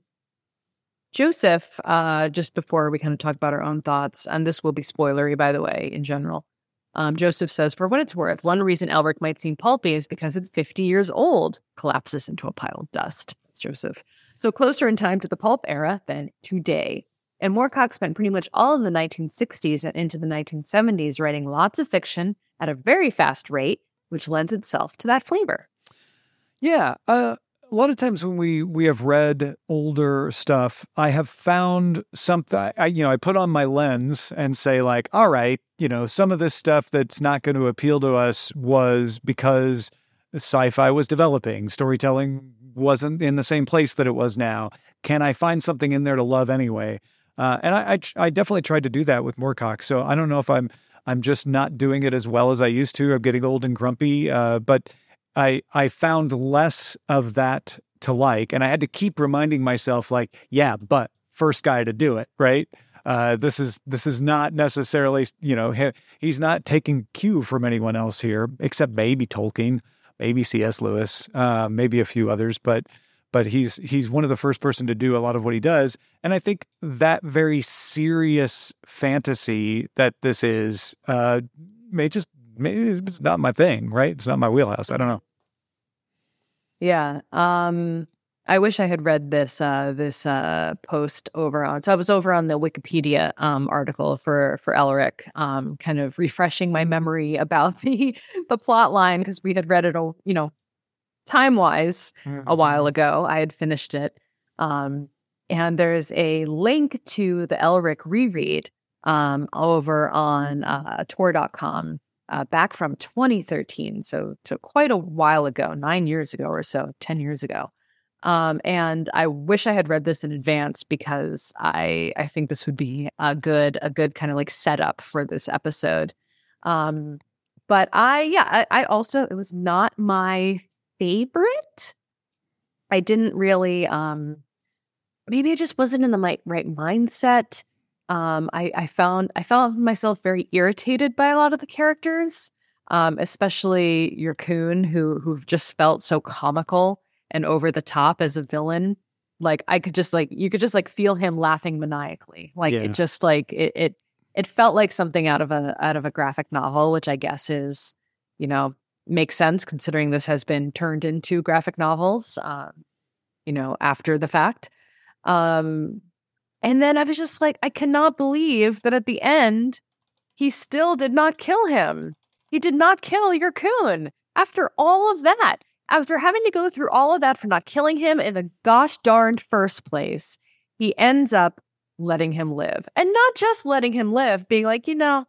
Joseph, 1.13 1.79
uh, 1.85 2.29
just 2.29 2.53
before 2.53 2.91
we 2.91 2.99
kind 2.99 3.13
of 3.13 3.17
talk 3.19 3.35
about 3.35 3.53
our 3.53 3.63
own 3.63 3.81
thoughts, 3.81 4.27
and 4.27 4.45
this 4.45 4.63
will 4.63 4.73
be 4.73 4.83
spoilery, 4.83 5.37
by 5.37 5.51
the 5.51 5.61
way, 5.61 5.89
in 5.91 6.03
general. 6.03 6.45
Um, 6.93 7.15
Joseph 7.15 7.51
says, 7.51 7.73
for 7.73 7.87
what 7.87 7.99
it's 7.99 8.15
worth, 8.15 8.43
one 8.43 8.61
reason 8.61 8.89
Elric 8.89 9.21
might 9.21 9.39
seem 9.41 9.55
pulpy 9.55 9.93
is 9.93 10.07
because 10.07 10.35
it's 10.35 10.49
50 10.49 10.83
years 10.83 11.09
old, 11.09 11.59
collapses 11.75 12.27
into 12.27 12.47
a 12.47 12.51
pile 12.51 12.77
of 12.81 12.91
dust. 12.91 13.35
That's 13.45 13.59
Joseph. 13.59 14.03
So 14.35 14.51
closer 14.51 14.87
in 14.87 14.95
time 14.95 15.19
to 15.21 15.27
the 15.27 15.37
pulp 15.37 15.65
era 15.67 16.01
than 16.07 16.29
today. 16.43 17.05
And 17.39 17.55
Moorcock 17.55 17.93
spent 17.93 18.15
pretty 18.15 18.29
much 18.29 18.49
all 18.53 18.75
of 18.75 18.83
the 18.83 18.89
1960s 18.89 19.83
and 19.83 19.95
into 19.95 20.17
the 20.17 20.27
1970s 20.27 21.19
writing 21.19 21.45
lots 21.45 21.79
of 21.79 21.87
fiction 21.87 22.35
at 22.59 22.69
a 22.69 22.73
very 22.73 23.09
fast 23.09 23.49
rate, 23.49 23.81
which 24.09 24.27
lends 24.27 24.51
itself 24.51 24.97
to 24.97 25.07
that 25.07 25.25
flavor. 25.25 25.67
Yeah. 26.59 26.95
Uh, 27.07 27.35
a 27.71 27.75
lot 27.75 27.89
of 27.89 27.97
times 27.97 28.23
when 28.23 28.37
we 28.37 28.63
we 28.63 28.85
have 28.85 29.01
read 29.01 29.55
older 29.67 30.31
stuff, 30.31 30.85
I 30.95 31.09
have 31.09 31.27
found 31.27 32.03
something. 32.13 32.71
I 32.77 32.85
you 32.85 33.03
know 33.03 33.11
I 33.11 33.17
put 33.17 33.35
on 33.35 33.49
my 33.49 33.65
lens 33.65 34.31
and 34.35 34.55
say 34.55 34.81
like, 34.81 35.09
all 35.11 35.29
right, 35.29 35.59
you 35.77 35.89
know, 35.89 36.05
some 36.05 36.31
of 36.31 36.39
this 36.39 36.55
stuff 36.55 36.89
that's 36.89 37.19
not 37.19 37.41
going 37.41 37.55
to 37.55 37.67
appeal 37.67 37.99
to 37.99 38.15
us 38.15 38.55
was 38.55 39.19
because 39.19 39.91
sci-fi 40.33 40.91
was 40.91 41.07
developing, 41.07 41.69
storytelling 41.69 42.53
wasn't 42.73 43.21
in 43.21 43.35
the 43.35 43.43
same 43.43 43.65
place 43.65 43.93
that 43.95 44.07
it 44.07 44.15
was 44.15 44.37
now. 44.37 44.69
Can 45.03 45.21
I 45.21 45.33
find 45.33 45.63
something 45.63 45.91
in 45.91 46.03
there 46.03 46.15
to 46.15 46.23
love 46.23 46.49
anyway? 46.49 46.99
Uh, 47.37 47.59
and 47.61 47.75
I, 47.75 47.93
I 47.93 48.25
I 48.25 48.29
definitely 48.29 48.63
tried 48.63 48.83
to 48.83 48.89
do 48.89 49.03
that 49.05 49.23
with 49.23 49.37
Moorcock. 49.37 49.83
So 49.83 50.01
I 50.01 50.15
don't 50.15 50.29
know 50.29 50.39
if 50.39 50.49
I'm 50.49 50.69
I'm 51.05 51.21
just 51.21 51.47
not 51.47 51.77
doing 51.77 52.03
it 52.03 52.13
as 52.13 52.27
well 52.27 52.51
as 52.51 52.61
I 52.61 52.67
used 52.67 52.95
to. 52.97 53.13
I'm 53.13 53.21
getting 53.21 53.45
old 53.45 53.63
and 53.63 53.75
grumpy. 53.75 54.29
Uh, 54.29 54.59
but 54.59 54.93
I 55.35 55.61
I 55.73 55.87
found 55.87 56.31
less 56.31 56.97
of 57.07 57.35
that 57.35 57.79
to 58.01 58.13
like, 58.13 58.53
and 58.53 58.63
I 58.63 58.67
had 58.67 58.81
to 58.81 58.87
keep 58.87 59.19
reminding 59.19 59.63
myself, 59.63 60.11
like, 60.11 60.35
yeah, 60.49 60.77
but 60.77 61.11
first 61.31 61.63
guy 61.63 61.83
to 61.83 61.93
do 61.93 62.17
it, 62.17 62.27
right? 62.37 62.67
Uh, 63.05 63.37
this 63.37 63.59
is 63.59 63.79
this 63.87 64.05
is 64.05 64.19
not 64.19 64.53
necessarily, 64.53 65.25
you 65.39 65.55
know, 65.55 65.71
he, 65.71 65.91
he's 66.19 66.39
not 66.39 66.65
taking 66.65 67.07
cue 67.13 67.41
from 67.41 67.63
anyone 67.63 67.95
else 67.95 68.19
here, 68.19 68.49
except 68.59 68.93
maybe 68.93 69.25
Tolkien, 69.25 69.79
maybe 70.19 70.43
C.S. 70.43 70.81
Lewis, 70.81 71.29
uh, 71.33 71.69
maybe 71.69 71.99
a 72.01 72.05
few 72.05 72.29
others, 72.29 72.57
but 72.57 72.85
but 73.31 73.45
he's 73.45 73.77
he's 73.77 74.09
one 74.09 74.23
of 74.23 74.29
the 74.29 74.37
first 74.37 74.61
person 74.61 74.87
to 74.87 74.95
do 74.95 75.15
a 75.15 75.19
lot 75.19 75.35
of 75.35 75.43
what 75.43 75.53
he 75.53 75.59
does, 75.59 75.97
and 76.23 76.33
I 76.33 76.39
think 76.39 76.65
that 76.81 77.23
very 77.23 77.61
serious 77.61 78.73
fantasy 78.85 79.87
that 79.95 80.15
this 80.21 80.43
is 80.43 80.95
uh, 81.07 81.41
may 81.91 82.09
just 82.09 82.27
maybe 82.57 82.89
it's 82.89 83.21
not 83.21 83.39
my 83.39 83.51
thing, 83.51 83.89
right? 83.89 84.11
It's 84.11 84.27
not 84.27 84.39
my 84.39 84.49
wheelhouse. 84.49 84.91
I 84.91 84.97
don't 84.97 85.07
know. 85.07 85.21
Yeah. 86.79 87.21
Um 87.31 88.07
I 88.49 88.59
wish 88.59 88.79
I 88.79 88.85
had 88.85 89.03
read 89.03 89.31
this 89.31 89.59
uh 89.59 89.93
this 89.95 90.25
uh 90.25 90.75
post 90.87 91.29
over 91.35 91.65
on 91.65 91.81
so 91.81 91.91
I 91.91 91.95
was 91.95 92.09
over 92.09 92.31
on 92.31 92.47
the 92.47 92.59
Wikipedia 92.59 93.33
um 93.37 93.67
article 93.69 94.17
for 94.17 94.57
for 94.61 94.73
Elric, 94.73 95.29
um 95.35 95.77
kind 95.77 95.99
of 95.99 96.17
refreshing 96.19 96.71
my 96.71 96.85
memory 96.85 97.35
about 97.35 97.81
the 97.81 98.15
the 98.49 98.57
plot 98.57 98.93
line 98.93 99.19
because 99.19 99.41
we 99.43 99.53
had 99.53 99.69
read 99.69 99.85
it 99.85 99.95
you 99.95 100.33
know 100.33 100.51
time 101.27 101.55
wise 101.55 102.13
a 102.47 102.55
while 102.55 102.87
ago. 102.87 103.25
I 103.27 103.39
had 103.39 103.53
finished 103.53 103.93
it. 103.93 104.17
Um 104.57 105.09
and 105.49 105.77
there's 105.77 106.11
a 106.11 106.45
link 106.45 106.99
to 107.05 107.45
the 107.47 107.55
Elric 107.55 108.01
reread 108.05 108.69
um 109.03 109.47
over 109.53 110.09
on 110.09 110.63
uh 110.63 111.03
tor.com 111.07 111.99
uh, 112.29 112.43
back 112.45 112.73
from 112.73 112.95
2013, 112.97 114.01
so 114.01 114.35
so 114.43 114.57
quite 114.57 114.91
a 114.91 114.97
while 114.97 115.45
ago, 115.45 115.73
nine 115.73 116.07
years 116.07 116.33
ago 116.33 116.45
or 116.45 116.63
so, 116.63 116.91
ten 116.99 117.19
years 117.19 117.43
ago. 117.43 117.71
Um, 118.23 118.59
and 118.65 119.09
I 119.13 119.27
wish 119.27 119.67
I 119.67 119.73
had 119.73 119.89
read 119.89 120.03
this 120.03 120.23
in 120.23 120.31
advance 120.31 120.83
because 120.83 121.53
I 121.57 122.13
I 122.17 122.27
think 122.27 122.49
this 122.49 122.65
would 122.65 122.75
be 122.75 123.09
a 123.19 123.35
good 123.35 123.77
a 123.81 123.89
good 123.89 124.15
kind 124.15 124.31
of 124.31 124.35
like 124.35 124.49
setup 124.49 125.01
for 125.01 125.25
this 125.25 125.47
episode. 125.47 126.13
Um, 126.63 127.19
but 127.67 127.89
I 127.93 128.23
yeah 128.23 128.65
I, 128.71 128.81
I 128.81 128.83
also 128.85 129.23
it 129.23 129.35
was 129.35 129.53
not 129.53 129.93
my 129.97 130.59
favorite. 130.99 131.95
I 132.89 132.99
didn't 132.99 133.35
really 133.35 133.87
um 133.87 134.37
maybe 135.27 135.51
I 135.51 135.55
just 135.55 135.77
wasn't 135.77 136.05
in 136.05 136.11
the 136.11 136.17
right 136.45 136.67
mindset 136.67 137.63
um, 138.09 138.49
I, 138.53 138.71
I 138.73 138.87
found 138.87 139.31
I 139.35 139.43
found 139.43 139.77
myself 139.77 140.21
very 140.23 140.47
irritated 140.51 141.15
by 141.15 141.27
a 141.27 141.35
lot 141.37 141.53
of 141.53 141.59
the 141.59 141.65
characters, 141.65 142.51
um, 142.89 143.17
especially 143.19 144.17
Yyrkoon, 144.19 144.85
who 144.85 145.19
who've 145.19 145.45
just 145.45 145.75
felt 145.75 146.03
so 146.03 146.21
comical 146.21 147.01
and 147.31 147.45
over 147.45 147.71
the 147.71 147.81
top 147.81 148.21
as 148.21 148.37
a 148.37 148.43
villain. 148.43 148.95
Like 149.39 149.63
I 149.67 149.79
could 149.79 149.93
just 149.93 150.13
like 150.13 150.29
you 150.31 150.49
could 150.49 150.61
just 150.61 150.73
like 150.73 150.87
feel 150.89 151.15
him 151.15 151.37
laughing 151.37 151.79
maniacally. 151.79 152.53
Like 152.55 152.73
Yeah. 152.73 152.81
it 152.83 152.93
just 152.93 153.23
like 153.23 153.51
it, 153.51 153.73
it 153.75 153.95
it 154.35 154.47
felt 154.47 154.73
like 154.73 154.91
something 154.91 155.27
out 155.27 155.41
of 155.41 155.51
a 155.51 155.75
out 155.79 155.97
of 155.97 156.05
a 156.05 156.11
graphic 156.11 156.47
novel, 156.51 156.93
which 156.93 157.09
I 157.09 157.17
guess 157.17 157.49
is 157.49 157.93
you 158.37 158.47
know 158.47 158.73
makes 159.09 159.35
sense 159.35 159.65
considering 159.65 160.09
this 160.09 160.25
has 160.25 160.43
been 160.43 160.71
turned 160.71 161.05
into 161.05 161.41
graphic 161.41 161.77
novels. 161.77 162.37
Um, 162.41 162.71
you 163.47 163.53
know 163.53 163.77
after 163.79 164.19
the 164.19 164.27
fact. 164.27 164.69
Um, 165.23 166.01
and 166.61 166.83
then 166.83 166.97
I 166.97 167.03
was 167.03 167.17
just 167.17 167.41
like, 167.41 167.57
I 167.63 167.69
cannot 167.69 168.17
believe 168.17 168.81
that 168.83 168.93
at 168.93 169.05
the 169.05 169.21
end, 169.21 169.79
he 170.35 170.49
still 170.49 170.95
did 170.95 171.13
not 171.13 171.37
kill 171.37 171.65
him. 171.67 172.15
He 172.51 172.59
did 172.59 172.75
not 172.75 173.01
kill 173.01 173.31
Yyrkoon. 173.31 174.09
After 174.35 174.71
all 174.77 175.11
of 175.11 175.23
that, 175.23 175.57
after 175.89 176.17
having 176.17 176.43
to 176.43 176.51
go 176.51 176.69
through 176.69 176.89
all 176.91 177.15
of 177.15 177.21
that 177.21 177.37
for 177.37 177.47
not 177.47 177.65
killing 177.65 177.97
him 177.97 178.19
in 178.19 178.33
the 178.33 178.49
gosh 178.63 178.97
darned 178.99 179.41
first 179.41 179.85
place, 179.85 180.37
he 180.77 180.97
ends 180.97 181.33
up 181.33 181.61
letting 181.97 182.33
him 182.33 182.51
live. 182.51 182.87
And 182.95 183.11
not 183.11 183.35
just 183.35 183.65
letting 183.65 183.93
him 183.93 184.13
live, 184.13 184.47
being 184.47 184.65
like, 184.65 184.87
you 184.87 184.95
know, 184.95 185.25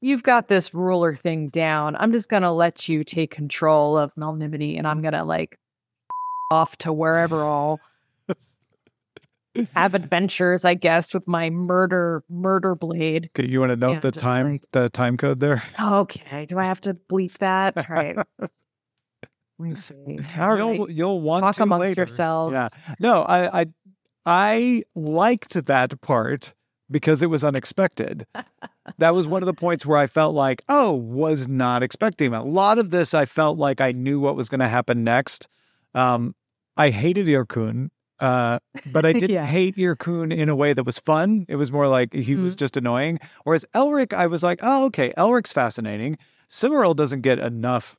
you've 0.00 0.22
got 0.22 0.48
this 0.48 0.74
ruler 0.74 1.14
thing 1.14 1.48
down. 1.48 1.96
I'm 1.96 2.12
just 2.12 2.28
going 2.28 2.42
to 2.42 2.50
let 2.52 2.88
you 2.88 3.04
take 3.04 3.30
control 3.30 3.96
of 3.98 4.14
Melnimity 4.14 4.76
and 4.78 4.86
I'm 4.86 5.02
going 5.02 5.14
to 5.14 5.24
like 5.24 5.58
off 6.50 6.76
to 6.78 6.92
wherever 6.92 7.42
all 7.42 7.80
have 9.74 9.94
adventures, 9.94 10.64
I 10.64 10.74
guess, 10.74 11.12
with 11.12 11.26
my 11.26 11.50
murder 11.50 12.22
murder 12.30 12.74
blade. 12.76 13.30
Okay, 13.36 13.48
you 13.48 13.58
want 13.60 13.70
to 13.70 13.76
note 13.76 13.92
Yeah, 13.94 14.00
the 14.00 14.12
time 14.12 14.52
like- 14.52 14.62
the 14.72 14.88
time 14.88 15.16
code 15.16 15.40
there? 15.40 15.62
Okay, 15.80 16.46
do 16.46 16.58
I 16.58 16.64
have 16.64 16.80
to 16.82 16.94
bleep 16.94 17.38
that? 17.38 17.76
All 17.76 17.84
right. 17.88 18.16
Let 18.38 18.50
me 19.70 19.74
see. 19.74 19.94
All 20.38 20.48
right. 20.50 20.58
you'll 20.58 20.88
you'll 20.90 21.20
want 21.20 21.42
to 21.42 21.46
Talk 21.46 21.54
to 21.56 21.62
amongst 21.64 21.80
later. 21.80 22.02
yourselves. 22.02 22.52
Yeah. 22.52 22.68
No, 23.00 23.22
I 23.22 23.60
I 23.62 23.66
I 24.24 24.82
liked 24.94 25.66
that 25.66 26.00
part 26.02 26.54
because 26.90 27.22
it 27.22 27.26
was 27.30 27.44
unexpected. 27.44 28.26
that 28.98 29.14
was 29.14 29.26
one 29.26 29.42
of 29.42 29.46
the 29.46 29.54
points 29.54 29.84
where 29.84 29.98
I 29.98 30.06
felt 30.06 30.34
like, 30.34 30.62
oh, 30.68 30.92
was 30.94 31.48
not 31.48 31.82
expecting 31.82 32.30
that. 32.32 32.42
A 32.42 32.44
lot 32.44 32.78
of 32.78 32.90
this, 32.90 33.14
I 33.14 33.24
felt 33.24 33.58
like 33.58 33.80
I 33.80 33.92
knew 33.92 34.20
what 34.20 34.36
was 34.36 34.48
going 34.48 34.60
to 34.60 34.68
happen 34.68 35.04
next. 35.04 35.48
Um, 35.94 36.34
I 36.76 36.90
hated 36.90 37.26
Yyrkoon, 37.26 37.90
uh, 38.20 38.58
but 38.86 39.04
I 39.04 39.12
didn't 39.14 39.30
Yeah. 39.30 39.44
hate 39.44 39.76
Yyrkoon 39.76 40.34
in 40.36 40.48
a 40.48 40.56
way 40.56 40.72
that 40.72 40.84
was 40.84 40.98
fun. 40.98 41.44
It 41.48 41.56
was 41.56 41.70
more 41.72 41.88
like 41.88 42.12
he 42.14 42.34
was 42.36 42.56
just 42.56 42.76
annoying. 42.76 43.18
Whereas 43.44 43.64
Elric, 43.74 44.12
I 44.12 44.26
was 44.26 44.42
like, 44.42 44.60
oh, 44.62 44.84
okay, 44.86 45.12
Elric's 45.18 45.52
fascinating. 45.52 46.16
Cymoril 46.48 46.96
doesn't 46.96 47.20
get 47.20 47.38
enough 47.38 47.96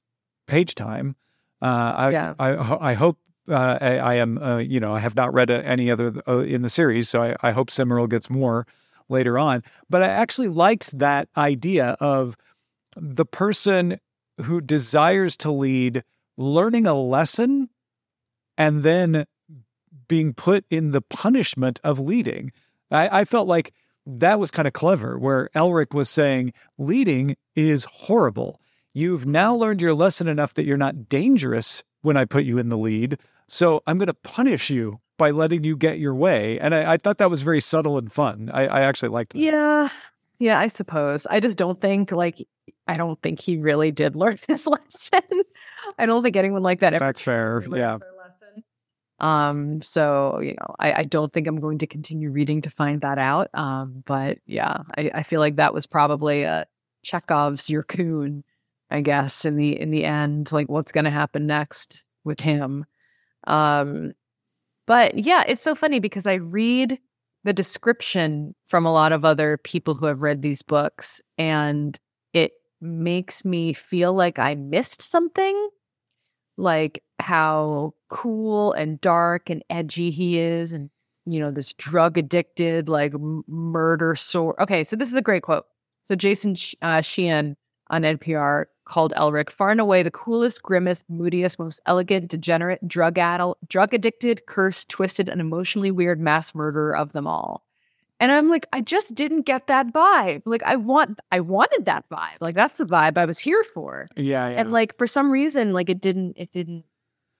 page 0.47 0.73
time. 0.75 1.15
Uh, 1.61 1.93
I, 1.95 2.09
Yeah. 2.11 2.33
I, 2.39 2.89
I 2.91 2.93
hope. 2.93 3.17
Uh, 3.47 3.79
I, 3.81 3.97
I 3.97 4.13
am, 4.15 4.37
uh, 4.37 4.57
you 4.59 4.79
know, 4.79 4.93
I 4.93 4.99
have 4.99 5.15
not 5.15 5.33
read 5.33 5.49
uh, 5.49 5.61
any 5.65 5.89
other 5.89 6.13
uh, 6.27 6.37
in 6.41 6.61
the 6.61 6.69
series, 6.69 7.09
so 7.09 7.23
I, 7.23 7.35
I 7.41 7.49
hope 7.51 7.71
Cymoril 7.71 8.07
gets 8.07 8.29
more 8.29 8.67
later 9.09 9.37
on. 9.37 9.63
But 9.89 10.03
I 10.03 10.07
actually 10.07 10.47
liked 10.47 10.97
that 10.97 11.27
idea 11.35 11.97
of 11.99 12.37
the 12.95 13.25
person 13.25 13.99
who 14.41 14.61
desires 14.61 15.35
to 15.37 15.51
lead 15.51 16.03
learning 16.37 16.87
a 16.87 16.93
lesson 16.93 17.69
and 18.57 18.83
then 18.83 19.25
being 20.07 20.33
put 20.33 20.65
in 20.69 20.91
the 20.91 21.01
punishment 21.01 21.79
of 21.83 21.99
leading. 21.99 22.51
I, 22.91 23.21
I 23.21 23.25
felt 23.25 23.47
like 23.47 23.73
that 24.05 24.39
was 24.39 24.49
kind 24.49 24.67
of 24.67 24.73
clever, 24.73 25.19
where 25.19 25.49
Elric 25.55 25.93
was 25.93 26.09
saying, 26.09 26.53
leading 26.77 27.35
is 27.55 27.85
horrible. 27.85 28.59
You've 28.93 29.25
now 29.25 29.55
learned 29.55 29.81
your 29.81 29.93
lesson 29.93 30.27
enough 30.27 30.53
that 30.55 30.65
you're 30.65 30.77
not 30.77 31.09
dangerous 31.09 31.83
when 32.01 32.17
I 32.17 32.25
put 32.25 32.43
you 32.43 32.57
in 32.57 32.69
the 32.69 32.77
lead. 32.77 33.19
So 33.47 33.83
I'm 33.85 33.97
going 33.97 34.07
to 34.07 34.13
punish 34.13 34.69
you 34.69 34.99
by 35.19 35.29
letting 35.29 35.63
you 35.63 35.77
get 35.77 35.99
your 35.99 36.15
way. 36.15 36.59
And 36.59 36.73
I, 36.73 36.93
I 36.93 36.97
thought 36.97 37.19
that 37.19 37.29
was 37.29 37.43
very 37.43 37.61
subtle 37.61 37.99
and 37.99 38.11
fun. 38.11 38.49
I, 38.51 38.65
I 38.65 38.81
actually 38.81 39.09
liked 39.09 39.33
that. 39.33 39.39
Yeah. 39.39 39.89
Yeah, 40.39 40.57
I 40.57 40.67
suppose. 40.67 41.27
I 41.29 41.39
just 41.39 41.57
don't 41.57 41.79
think 41.79 42.11
like 42.11 42.47
I 42.87 42.97
don't 42.97 43.21
think 43.21 43.39
he 43.39 43.57
really 43.57 43.91
did 43.91 44.15
learn 44.15 44.39
his 44.47 44.65
lesson. 44.65 45.21
I 45.99 46.07
don't 46.07 46.23
think 46.23 46.35
anyone 46.35 46.63
like 46.63 46.79
that 46.79 46.93
ever 46.93 47.05
That's 47.05 47.21
fair. 47.21 47.63
Yeah. 47.71 47.99
Um, 49.19 49.81
so 49.81 50.39
you 50.39 50.53
know, 50.53 50.75
I, 50.79 50.93
I 50.93 51.03
don't 51.03 51.31
think 51.31 51.47
I'm 51.47 51.59
going 51.59 51.79
to 51.79 51.87
continue 51.87 52.31
reading 52.31 52.61
to 52.61 52.69
find 52.69 53.01
that 53.01 53.17
out. 53.17 53.49
Um, 53.53 54.01
but 54.05 54.39
yeah, 54.45 54.77
I, 54.97 55.11
I 55.13 55.23
feel 55.23 55.41
like 55.41 55.57
that 55.57 55.73
was 55.73 55.85
probably 55.85 56.43
a 56.43 56.65
Chekhov's 57.03 57.67
Yyrkoon, 57.67 58.43
I 58.89 59.01
guess, 59.01 59.43
in 59.45 59.55
the 59.55 59.79
in 59.79 59.91
the 59.91 60.05
end, 60.05 60.51
like 60.51 60.69
what's 60.69 60.91
gonna 60.91 61.09
happen 61.09 61.47
next 61.47 62.03
with 62.23 62.39
him. 62.39 62.85
Um 63.45 64.13
but 64.89 65.15
yeah, 65.19 65.43
it's 65.47 65.61
so 65.61 65.75
funny 65.75 65.99
because 65.99 66.25
I 66.25 66.33
read 66.33 66.97
the 67.43 67.53
description 67.53 68.55
from 68.65 68.87
a 68.87 68.91
lot 68.91 69.11
of 69.11 69.23
other 69.23 69.55
people 69.57 69.93
who 69.93 70.07
have 70.07 70.23
read 70.23 70.41
these 70.41 70.63
books 70.63 71.21
and 71.37 71.95
it 72.33 72.53
makes 72.81 73.45
me 73.45 73.71
feel 73.71 74.13
like 74.13 74.39
I 74.39 74.55
missed 74.55 75.03
something 75.03 75.69
like 76.57 77.03
how 77.19 77.93
cool 78.09 78.73
and 78.73 78.99
dark 78.99 79.51
and 79.51 79.63
edgy 79.69 80.09
he 80.09 80.39
is 80.39 80.73
and 80.73 80.89
you 81.27 81.39
know 81.39 81.51
this 81.51 81.71
drug 81.73 82.17
addicted 82.17 82.89
like 82.89 83.13
murder 83.47 84.15
sword 84.15 84.55
okay 84.59 84.83
so 84.83 84.95
this 84.95 85.09
is 85.09 85.15
a 85.15 85.21
great 85.21 85.43
quote. 85.43 85.65
So 86.01 86.15
jason 86.15 86.55
uh, 86.81 87.01
sheehan 87.01 87.55
on 87.91 88.01
npr 88.01 88.65
called 88.89 89.13
elric 89.15 89.49
far 89.49 89.69
and 89.69 89.79
away 89.79 90.01
the 90.03 90.11
coolest 90.11 90.61
grimmest 90.63 91.05
moodiest 91.09 91.59
most 91.59 91.79
elegant 91.85 92.27
degenerate 92.29 92.85
drug 92.87 93.17
addled 93.17 93.55
drug 93.67 93.93
addicted 93.93 94.45
cursed 94.47 94.89
twisted 94.89 95.29
and 95.29 95.39
emotionally 95.39 95.91
weird 95.91 96.19
mass 96.19 96.53
murderer 96.55 96.95
of 96.97 97.13
them 97.13 97.25
all 97.27 97.63
and 98.19 98.31
i'm 98.31 98.49
like 98.49 98.65
i 98.73 98.81
just 98.81 99.15
didn't 99.15 99.43
get 99.43 99.67
that 99.67 99.93
vibe 99.93 100.41
like 100.45 100.63
i 100.63 100.75
want 100.75 101.19
i 101.31 101.39
wanted 101.39 101.85
that 101.85 102.03
vibe 102.11 102.37
like 102.41 102.55
that's 102.55 102.77
the 102.77 102.85
vibe 102.85 103.17
i 103.17 103.25
was 103.25 103.39
here 103.39 103.63
for 103.63 104.07
Yeah. 104.17 104.49
yeah. 104.49 104.59
and 104.59 104.71
like 104.71 104.97
for 104.97 105.07
some 105.07 105.29
reason 105.31 105.71
like 105.71 105.89
it 105.89 106.01
didn't 106.01 106.33
it 106.37 106.51
didn't 106.51 106.83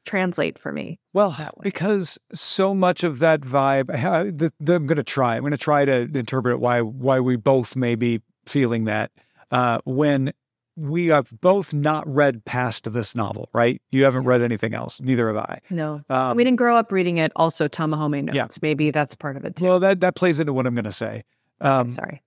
translate 0.06 0.58
for 0.58 0.72
me 0.72 0.98
Well, 1.14 1.36
because 1.62 2.18
so 2.34 2.74
much 2.74 3.04
of 3.04 3.20
that 3.20 3.42
vibe, 3.42 3.94
I- 3.94 4.32
the, 4.32 4.52
the, 4.60 4.76
I'm 4.76 4.88
going 4.88 4.96
to 4.98 5.04
try. 5.04 5.36
I'm 5.36 5.42
going 5.42 5.52
to 5.52 5.58
try 5.58 5.86
to 5.86 6.10
interpret 6.16 6.60
why 6.60 6.82
why 6.82 7.20
we 7.20 7.36
both 7.36 7.76
may 7.76 7.94
be 7.96 8.22
feeling 8.48 8.86
that 8.86 9.12
uh, 9.52 9.80
when 9.86 10.34
we 10.80 11.08
have 11.08 11.32
both 11.42 11.74
not 11.74 12.08
read 12.08 12.46
past 12.46 12.92
this 12.92 13.16
novel, 13.16 13.50
right? 13.54 13.82
You 13.92 14.04
haven't 14.06 14.24
read 14.26 14.42
anything 14.42 14.74
else. 14.74 15.02
Neither 15.02 15.28
have 15.28 15.38
I. 15.38 15.60
no 15.70 16.02
Um, 16.10 16.38
we 16.38 16.44
didn't 16.44 16.58
grow 16.58 16.76
up 16.78 16.92
reading 16.92 17.18
it 17.18 17.32
also 17.36 17.68
tamahome 17.68 18.24
notes 18.24 18.36
Yeah. 18.36 18.48
maybe 18.62 18.92
that's 18.92 19.16
part 19.16 19.36
of 19.38 19.46
it 19.46 19.56
too 19.58 19.66
well, 19.66 19.80
that 19.80 20.00
that 20.00 20.16
plays 20.16 20.40
into 20.40 20.54
what 20.54 20.66
I'm 20.66 20.76
going 20.76 20.86
to 20.86 20.92
say. 20.92 21.24
Um, 21.62 21.90
sorry 21.90 22.22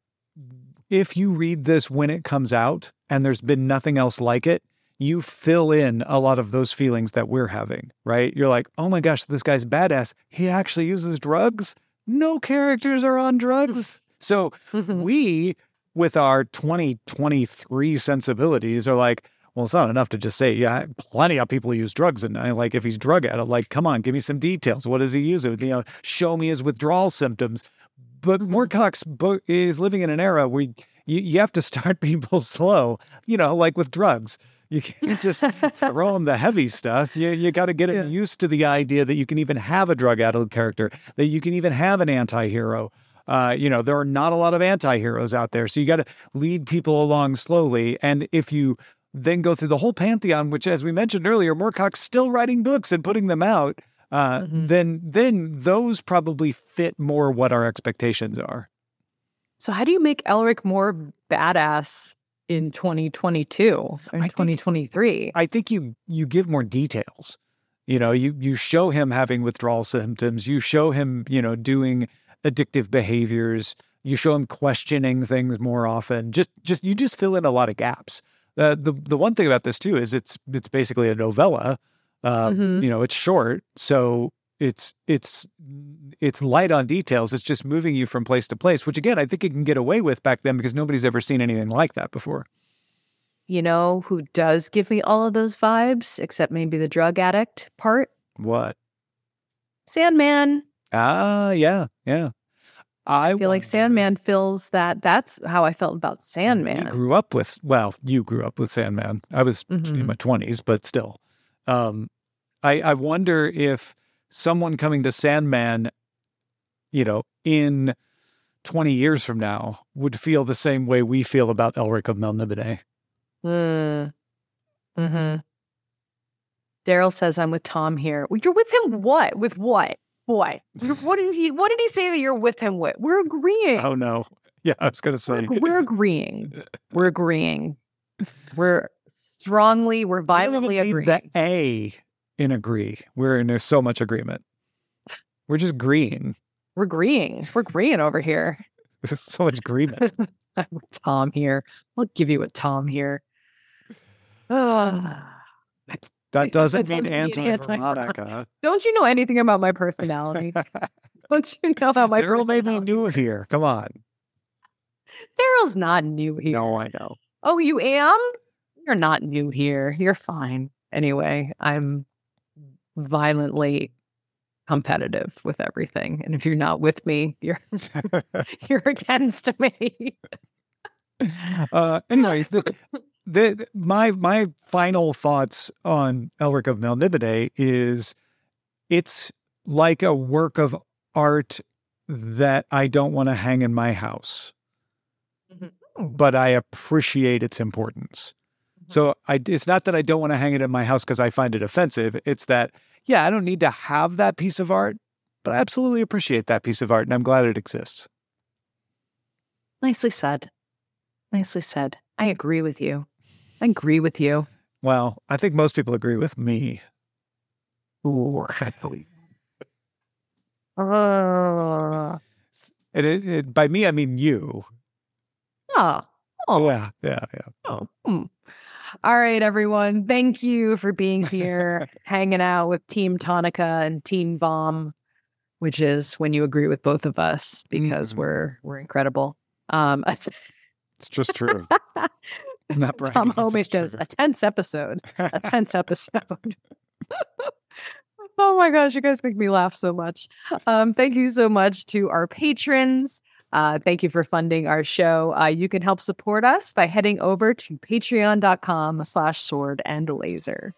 if 0.91 1.17
you 1.17 1.33
read 1.33 1.65
this 1.65 1.91
when 1.91 2.11
it 2.11 2.23
comes 2.23 2.53
out 2.53 2.93
and 3.09 3.25
there's 3.25 3.41
been 3.41 3.67
nothing 3.67 3.97
else 3.97 4.21
like 4.21 4.47
it, 4.47 4.63
you 4.99 5.23
fill 5.23 5.73
in 5.73 6.03
a 6.07 6.21
lot 6.21 6.39
of 6.39 6.51
those 6.51 6.71
feelings 6.71 7.13
that 7.13 7.29
we're 7.31 7.47
having, 7.47 7.91
right? 8.05 8.37
You're 8.37 8.51
like, 8.51 8.69
oh 8.77 8.91
my 8.91 9.01
gosh, 9.01 9.25
this 9.25 9.43
guy's 9.43 9.65
badass. 9.65 10.13
He 10.29 10.51
actually 10.51 10.85
uses 10.87 11.19
drugs. 11.19 11.75
No 12.07 12.39
characters 12.39 13.05
are 13.05 13.17
on 13.17 13.39
drugs. 13.39 14.01
So 14.21 14.53
we, 14.73 15.57
with 15.95 16.17
our 16.17 16.45
2023 16.45 17.97
sensibilities, 17.97 18.89
are 18.89 18.95
like, 18.95 19.29
well, 19.55 19.67
it's 19.67 19.75
not 19.75 19.91
enough 19.91 20.09
to 20.11 20.19
just 20.19 20.39
say, 20.39 20.53
yeah, 20.53 20.87
plenty 20.97 21.39
of 21.39 21.49
people 21.49 21.75
use 21.75 21.93
drugs. 21.93 22.25
And 22.25 22.39
I 22.39 22.53
like, 22.53 22.75
if 22.75 22.85
he's 22.85 22.97
drug 22.97 23.27
addict, 23.27 23.49
like, 23.49 23.69
come 23.69 23.87
on, 23.87 24.01
give 24.01 24.15
me 24.15 24.21
some 24.21 24.39
details. 24.39 24.87
What 24.87 24.99
does 24.99 25.13
he 25.13 25.21
use? 25.21 25.45
You 25.45 25.57
know, 25.57 25.85
show 26.03 26.37
me 26.37 26.49
his 26.49 26.63
withdrawal 26.63 27.11
symptoms. 27.11 27.63
But 28.23 28.41
mm-hmm. 28.41 28.55
Moorcock's 28.55 29.05
book 29.05 29.43
is 29.47 29.79
living 29.79 30.01
in 30.01 30.09
an 30.09 30.21
era 30.21 30.49
where 30.49 30.63
you, 30.63 30.75
you 31.07 31.41
have 31.41 31.53
to 31.53 31.63
start 31.63 32.01
people 32.01 32.41
slow, 32.41 32.99
you 33.27 33.37
know, 33.37 33.55
like 33.55 33.77
with 33.77 33.91
drugs. 33.91 34.39
You 34.71 34.81
can't 34.81 35.21
just 35.21 35.45
throw 35.75 36.15
them 36.15 36.25
the 36.25 36.39
heavy 36.39 36.69
stuff. 36.69 37.15
You, 37.15 37.29
you 37.31 37.53
got 37.53 37.67
to 37.67 37.75
get 37.75 37.89
them 37.89 37.97
Yeah. 37.97 38.05
used 38.05 38.41
to 38.41 38.49
the 38.49 38.65
idea 38.65 39.05
that 39.05 39.15
you 39.17 39.27
can 39.27 39.37
even 39.37 39.59
have 39.59 39.91
a 39.91 39.95
drug 39.95 40.19
addled 40.19 40.51
character, 40.51 40.91
that 41.17 41.27
you 41.27 41.43
can 41.43 41.53
even 41.53 41.75
have 41.75 42.01
an 42.01 42.09
anti 42.09 42.49
hero. 42.49 42.91
Uh, 43.29 43.55
you 43.59 43.71
know, 43.71 43.83
there 43.83 43.99
are 43.99 44.05
not 44.05 44.33
a 44.33 44.37
lot 44.37 44.55
of 44.55 44.63
anti 44.63 44.99
heroes 44.99 45.33
out 45.35 45.51
there. 45.53 45.69
So 45.69 45.81
you 45.81 45.87
got 45.87 45.97
to 45.97 46.05
lead 46.35 46.67
people 46.67 47.03
along 47.03 47.37
slowly. 47.37 47.99
And 48.03 48.29
if 48.33 48.53
you 48.53 48.77
then 49.15 49.43
go 49.43 49.55
through 49.55 49.69
the 49.69 49.77
whole 49.79 49.93
pantheon, 49.93 50.51
which, 50.51 50.67
as 50.67 50.83
we 50.85 50.91
mentioned 50.93 51.27
earlier, 51.27 51.55
Moorcock's 51.55 52.01
still 52.01 52.31
writing 52.31 52.63
books 52.63 52.91
and 52.93 53.05
putting 53.05 53.27
them 53.27 53.43
out, 53.43 53.79
uh, 54.11 54.41
Mhm. 54.41 54.69
then 54.69 55.01
then 55.05 55.51
those 55.63 56.01
probably 56.01 56.53
fit 56.53 56.99
more 56.99 57.31
what 57.31 57.53
our 57.53 57.65
expectations 57.67 58.39
are. 58.39 58.69
so 59.59 59.71
how 59.71 59.85
do 59.85 59.93
you 59.93 60.01
make 60.03 60.25
elric 60.25 60.65
more 60.65 61.13
badass 61.31 62.15
in 62.49 62.73
2022 62.73 63.75
or 63.75 63.99
in 64.13 64.19
I 64.19 64.23
think- 64.23 64.33
2023 64.33 65.31
I 65.35 65.47
think 65.47 65.71
you 65.71 65.95
you 66.07 66.27
give 66.27 66.49
more 66.49 66.65
details. 66.65 67.39
You 67.87 67.99
know, 67.99 68.13
you 68.13 68.35
you 68.39 68.57
show 68.57 68.91
him 68.91 69.11
having 69.11 69.43
withdrawal 69.43 69.85
symptoms. 69.85 70.47
You 70.47 70.61
show 70.61 70.91
him, 70.93 71.25
you 71.29 71.41
know, 71.43 71.55
doing 71.57 72.09
addictive 72.45 72.91
behaviors. 72.91 73.77
You 74.05 74.17
show 74.17 74.35
him 74.35 74.47
questioning 74.47 75.25
things 75.27 75.59
more 75.61 75.87
often. 75.87 76.33
Just 76.33 76.51
just 76.63 76.85
you 76.85 76.95
just 76.95 77.17
fill 77.17 77.37
in 77.37 77.45
a 77.45 77.51
lot 77.51 77.69
of 77.69 77.77
gaps. 77.77 78.23
Uh, 78.59 78.75
the 78.75 78.93
the 78.93 79.17
one 79.17 79.35
thing 79.35 79.47
about 79.47 79.63
this 79.63 79.79
too 79.79 79.97
is 79.97 80.13
it's 80.13 80.39
it's 80.53 80.69
basically 80.69 81.09
a 81.09 81.15
novella. 81.15 81.79
Uh, 82.25 82.51
Mhm. 82.51 82.83
You 82.83 82.89
know, 82.91 83.03
it's 83.03 83.15
short, 83.15 83.65
so 83.77 84.31
it's 84.61 84.95
it's 85.07 85.47
it's 86.21 86.41
light 86.43 86.71
on 86.71 86.87
details. 86.87 87.33
It's 87.33 87.43
just 87.43 87.65
moving 87.65 87.95
you 87.97 88.07
from 88.07 88.25
place 88.25 88.47
to 88.49 88.57
place, 88.57 88.87
which 88.87 88.99
again 88.99 89.19
I 89.19 89.27
think 89.27 89.43
it 89.45 89.51
can 89.53 89.65
get 89.65 89.77
away 89.77 90.01
with 90.01 90.23
back 90.23 90.43
then 90.43 90.57
because 90.57 90.75
nobody's 90.75 91.05
ever 91.05 91.21
seen 91.21 91.41
anything 91.41 91.69
like 91.69 91.95
that 91.95 92.11
before. 92.11 92.47
you 93.49 93.61
know 93.61 94.03
who 94.07 94.23
does 94.35 94.69
give 94.69 94.89
me 94.89 95.03
all 95.03 95.27
of 95.27 95.35
those 95.35 95.57
vibes 95.57 96.19
except 96.21 96.53
maybe 96.53 96.79
the 96.79 96.89
drug 96.89 97.19
addict 97.19 97.71
part 97.77 98.09
What? 98.37 98.77
sandman 99.87 100.63
Ah, 100.93 101.51
yeah, 101.53 101.87
yeah. 102.05 102.31
I 103.07 103.33
I 103.33 103.37
feel 103.37 103.49
like 103.49 103.65
Sandman 103.65 104.17
fills 104.17 104.69
that. 104.71 105.03
That's 105.03 105.41
how 105.47 105.65
I 105.65 105.73
felt 105.73 105.97
about 105.97 106.23
Sandman. 106.23 106.85
You 106.87 106.91
grew 106.93 107.15
up 107.15 107.35
with 107.35 107.59
well, 107.63 107.95
you 108.05 108.23
grew 108.23 108.45
up 108.45 108.59
with 108.59 108.71
Sandman. 108.71 109.23
I 109.33 109.43
was 109.43 109.65
in 109.69 109.83
Mhm. 109.83 110.07
my 110.07 110.15
twenties, 110.15 110.61
but 110.61 110.85
still. 110.85 111.21
Um, 111.67 112.09
I 112.63 112.81
I 112.81 112.95
wonder 112.95 113.47
if 113.47 113.95
someone 114.31 114.77
coming 114.77 115.03
to 115.03 115.11
Sandman, 115.13 115.91
you 116.93 117.05
know, 117.05 117.23
in 117.45 117.95
twenty 118.63 118.93
years 118.93 119.25
from 119.25 119.41
now, 119.41 119.81
would 119.97 120.21
feel 120.21 120.45
the 120.45 120.55
same 120.55 120.87
way 120.87 121.03
we 121.03 121.25
feel 121.25 121.51
about 121.51 121.75
Elric 121.75 122.07
of 122.09 122.17
Melniboné. 122.17 122.81
Mm. 123.45 124.13
Hmm. 124.97 125.37
Daryl 126.87 127.13
says, 127.13 127.39
"I'm 127.39 127.51
with 127.51 127.63
Tom 127.65 127.97
here." 127.97 128.27
Well, 128.31 128.41
you're 128.43 128.53
with 128.53 128.73
him. 128.73 129.03
What? 129.03 129.37
With 129.37 129.57
what? 129.59 129.99
What? 130.27 130.61
What 131.03 131.17
did 131.17 131.35
he? 131.35 131.51
What 131.51 131.71
did 131.71 131.81
he 131.81 131.89
say 131.89 132.11
that 132.11 132.19
you're 132.19 132.35
with 132.35 132.61
him 132.61 132.79
with? 132.79 132.97
We're 132.99 133.21
agreeing. 133.21 133.81
Oh 133.81 133.95
no, 133.95 134.27
yeah, 134.63 134.75
I 134.79 134.89
was 134.89 135.01
gonna 135.01 135.19
say. 135.19 135.47
We're, 135.49 135.61
we're 135.61 135.79
agreeing. 135.79 136.53
We're 136.93 137.07
agreeing. 137.07 137.77
We're 138.57 138.89
strongly. 139.09 140.05
We're 140.05 140.21
We 140.21 140.27
don't 140.27 140.37
even 140.37 140.53
violently 140.53 140.79
agreeing. 140.79 141.07
the 141.07 141.23
A 141.37 141.95
in 142.39 142.53
agree. 142.53 142.99
We're 143.17 143.39
in 143.39 143.49
there's 143.49 143.65
so 143.65 143.83
much 143.83 144.01
agreement. 144.01 144.45
We're 145.49 145.57
just 145.57 145.75
agreeing. 145.75 146.37
We're 146.77 146.85
agreeing. 146.85 147.49
We're 147.53 147.63
agreeing 147.63 148.01
over 148.01 148.21
here. 148.21 148.65
There's 149.03 149.21
so 149.21 149.45
much 149.45 149.59
agreement. 149.59 150.13
Tom 151.05 151.33
here. 151.33 151.65
I'll 151.99 152.05
give 152.15 152.31
you 152.31 152.43
a 152.43 152.49
Tom 152.49 152.87
here. 152.87 153.23
That 156.33 156.51
doesn't 156.51 156.89
mean 156.89 157.07
anti-Veronica. 157.07 158.47
Don't 158.63 158.85
you 158.85 158.93
know 158.95 159.05
anything 159.05 159.39
about 159.39 159.61
my 159.61 159.73
personality? 159.73 160.53
Don't 161.31 161.57
you 161.63 161.75
know 161.81 161.93
how 161.93 162.07
my 162.07 162.21
Daryl 162.21 162.47
may 162.47 162.61
be 162.61 162.81
new 162.81 163.07
here. 163.07 163.47
Come 163.51 163.63
on. 163.63 163.89
Daryl's 165.39 165.77
not 165.77 166.05
new 166.05 166.37
here. 166.37 166.53
No, 166.53 166.77
I 166.77 166.89
know. 166.95 167.17
Oh, 167.43 167.59
you 167.59 167.79
am? 167.81 168.19
You're 168.87 168.97
not 168.97 169.23
new 169.23 169.51
here. 169.51 169.95
You're 169.99 170.15
fine. 170.15 170.71
Anyway, 170.91 171.53
I'm 171.61 172.07
violently 172.97 173.93
competitive 174.69 175.39
with 175.45 175.61
everything. 175.61 176.23
And 176.25 176.35
if 176.35 176.47
you're 176.47 176.55
not 176.55 176.81
with 176.81 177.05
me, 177.05 177.37
you're 177.41 177.61
you're 178.69 178.83
against 178.87 179.51
me. 179.59 180.17
uh, 181.73 182.01
anyway, 182.09 182.43
the, 182.45 182.75
the 183.27 183.67
my 183.75 184.11
my 184.13 184.47
final 184.67 185.13
thoughts 185.13 185.71
on 185.85 186.31
Elric 186.41 186.67
of 186.67 186.79
Melniboné 186.79 187.51
is 187.57 188.15
it's 188.91 189.33
like 189.65 190.03
a 190.03 190.15
work 190.15 190.59
of 190.59 190.77
art 191.15 191.61
that 192.09 192.67
I 192.71 192.89
don't 192.89 193.13
want 193.13 193.29
to 193.29 193.35
hang 193.35 193.63
in 193.63 193.73
my 193.73 193.93
house, 193.93 194.53
Mhm. 195.53 195.71
but 195.99 196.35
I 196.35 196.49
appreciate 196.49 197.43
its 197.43 197.61
importance. 197.61 198.35
So 198.89 199.15
I, 199.29 199.41
it's 199.47 199.67
not 199.67 199.85
that 199.85 199.95
I 199.95 200.03
don't 200.03 200.21
want 200.21 200.33
to 200.33 200.37
hang 200.37 200.53
it 200.53 200.61
in 200.61 200.71
my 200.71 200.85
house 200.85 201.05
because 201.05 201.21
I 201.21 201.31
find 201.31 201.55
it 201.55 201.63
offensive. 201.63 202.21
It's 202.27 202.45
that, 202.47 202.73
yeah, 203.07 203.25
I 203.25 203.31
don't 203.31 203.45
need 203.45 203.61
to 203.61 203.71
have 203.71 204.17
that 204.19 204.37
piece 204.37 204.59
of 204.59 204.71
art, 204.71 204.97
but 205.45 205.55
I 205.55 205.59
absolutely 205.59 206.03
appreciate 206.03 206.47
that 206.49 206.63
piece 206.63 206.83
of 206.83 206.91
art 206.91 207.07
and 207.07 207.15
I'm 207.15 207.23
glad 207.23 207.47
it 207.47 207.57
exists. 207.57 208.09
Nicely 209.81 210.11
said. 210.11 210.51
Nicely 211.31 211.61
said. 211.63 211.99
I 212.19 212.27
agree 212.27 212.61
with 212.61 212.81
you. 212.81 213.07
I 213.63 213.67
agree 213.67 214.01
with 214.01 214.21
you. 214.21 214.47
Well, 214.83 215.23
I 215.29 215.37
think 215.37 215.55
most 215.55 215.77
people 215.77 215.95
agree 215.95 216.17
with 216.17 216.37
me. 216.37 216.83
Ooh. 218.07 218.47
Uh, 220.77 222.19
And 222.95 223.07
it, 223.07 223.27
it, 223.27 223.55
by 223.55 223.69
me, 223.69 223.87
I 223.87 223.91
mean 223.91 224.19
you. 224.19 224.65
oh. 225.75 226.03
Oh. 226.49 226.67
Yeah, 226.67 226.91
yeah, 227.03 227.21
yeah. 227.33 227.47
Oh. 227.65 227.89
hmm. 228.05 228.25
All 229.03 229.19
right, 229.19 229.41
everyone. 229.43 230.07
Thank 230.07 230.43
you 230.43 230.77
for 230.77 230.93
being 230.93 231.25
here, 231.25 231.89
hanging 232.05 232.43
out 232.43 232.69
with 232.69 232.87
Team 232.89 233.17
Tonica 233.17 233.87
and 233.87 234.05
Team 234.05 234.37
Vom, 234.37 234.93
which 235.61 235.81
is 235.81 236.15
when 236.15 236.35
you 236.35 236.45
agree 236.45 236.67
with 236.67 236.83
both 236.83 237.07
of 237.07 237.19
us 237.19 237.65
because 237.71 238.13
Mhm. 238.13 238.17
we're 238.19 238.59
we're 238.63 238.79
incredible. 238.79 239.37
Um, 239.71 240.05
It's 241.01 241.09
just 241.09 241.35
true. 241.35 241.67
Not 242.79 242.97
bragging, 242.97 243.15
Tom 243.15 243.35
always 243.37 243.69
goes 243.69 243.95
a 243.95 244.07
tense 244.07 244.43
episode, 244.43 245.01
a 245.19 245.41
tense 245.41 245.75
episode. 245.75 246.57
oh 248.39 248.57
my 248.57 248.71
gosh, 248.71 248.95
you 248.95 249.01
guys 249.01 249.23
make 249.23 249.37
me 249.37 249.49
laugh 249.49 249.75
so 249.75 249.93
much. 249.93 250.29
Um, 250.67 250.95
thank 250.95 251.15
you 251.15 251.31
so 251.31 251.49
much 251.49 251.87
to 251.87 252.11
our 252.11 252.27
patrons. 252.27 253.23
Uh, 253.53 253.79
thank 253.79 254.03
you 254.03 254.09
for 254.09 254.25
funding 254.25 254.67
our 254.67 254.83
show. 254.83 255.35
Uh, 255.39 255.47
you 255.47 255.69
can 255.69 255.83
help 255.83 256.01
support 256.01 256.45
us 256.45 256.73
by 256.73 256.87
heading 256.87 257.21
over 257.21 257.53
to 257.53 257.77
patreon.com 257.79 259.05
slash 259.05 259.41
sword 259.41 259.83
and 259.85 260.09
laser. 260.09 260.75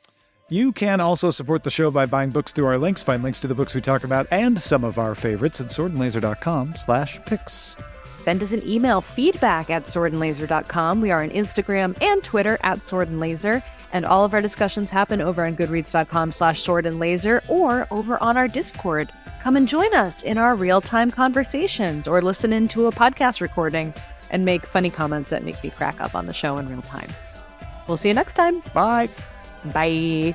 You 0.51 0.73
can 0.73 1.01
also 1.01 1.31
support 1.31 1.63
the 1.63 1.71
show 1.71 1.91
by 1.91 2.07
buying 2.07 2.31
books 2.31 2.53
through 2.53 2.67
our 2.67 2.77
links. 2.77 3.03
Find 3.03 3.23
links 3.23 3.39
to 3.41 3.47
the 3.47 3.55
books 3.55 3.75
we 3.75 3.81
talk 3.81 4.05
about 4.05 4.27
and 4.31 4.61
some 4.61 4.85
of 4.85 4.99
our 4.99 5.15
favorites 5.15 5.61
at 5.61 5.69
swordandlaser.com 5.69 6.77
slash 6.77 7.19
picks. 7.25 7.77
Send 8.25 8.43
us 8.43 8.53
an 8.53 8.67
email 8.67 9.03
feedback 9.03 9.69
at 9.69 9.85
swordandlaser.com. 9.85 11.03
We 11.03 11.11
are 11.11 11.23
on 11.23 11.29
Instagram 11.31 11.97
and 12.01 12.25
Twitter 12.25 12.59
at 12.63 12.79
swordandlaser. 12.79 13.63
and 13.93 14.05
all 14.07 14.25
of 14.25 14.33
our 14.35 14.41
discussions 14.41 14.91
happen 14.91 15.21
over 15.21 15.45
on 15.45 15.55
goodreads.com 15.57 16.33
slash 16.33 16.61
sword 16.63 16.87
and 16.87 16.99
laser 16.99 17.43
or 17.49 17.87
over 17.91 18.21
on 18.23 18.37
our 18.37 18.49
Discord. 18.49 19.13
Come 19.43 19.57
and 19.57 19.69
join 19.69 19.95
us 19.95 20.23
in 20.23 20.39
our 20.39 20.57
real 20.57 20.81
time 20.81 21.11
conversations 21.11 22.09
or 22.09 22.23
listen 22.23 22.53
into 22.53 22.87
a 22.87 22.93
podcast 22.93 23.41
recording 23.43 23.93
and 24.31 24.45
make 24.45 24.65
funny 24.65 24.91
comments 24.91 25.31
that 25.31 25.45
make 25.45 25.63
me 25.63 25.69
crack 25.71 26.01
up 26.01 26.15
on 26.15 26.27
the 26.27 26.33
show 26.33 26.57
in 26.57 26.69
real 26.69 26.83
time. 26.83 27.11
We'll 27.87 27.99
see 27.99 28.09
you 28.09 28.15
next 28.15 28.35
time. 28.35 28.63
Bye. 28.73 29.11
Bye. 29.73 30.35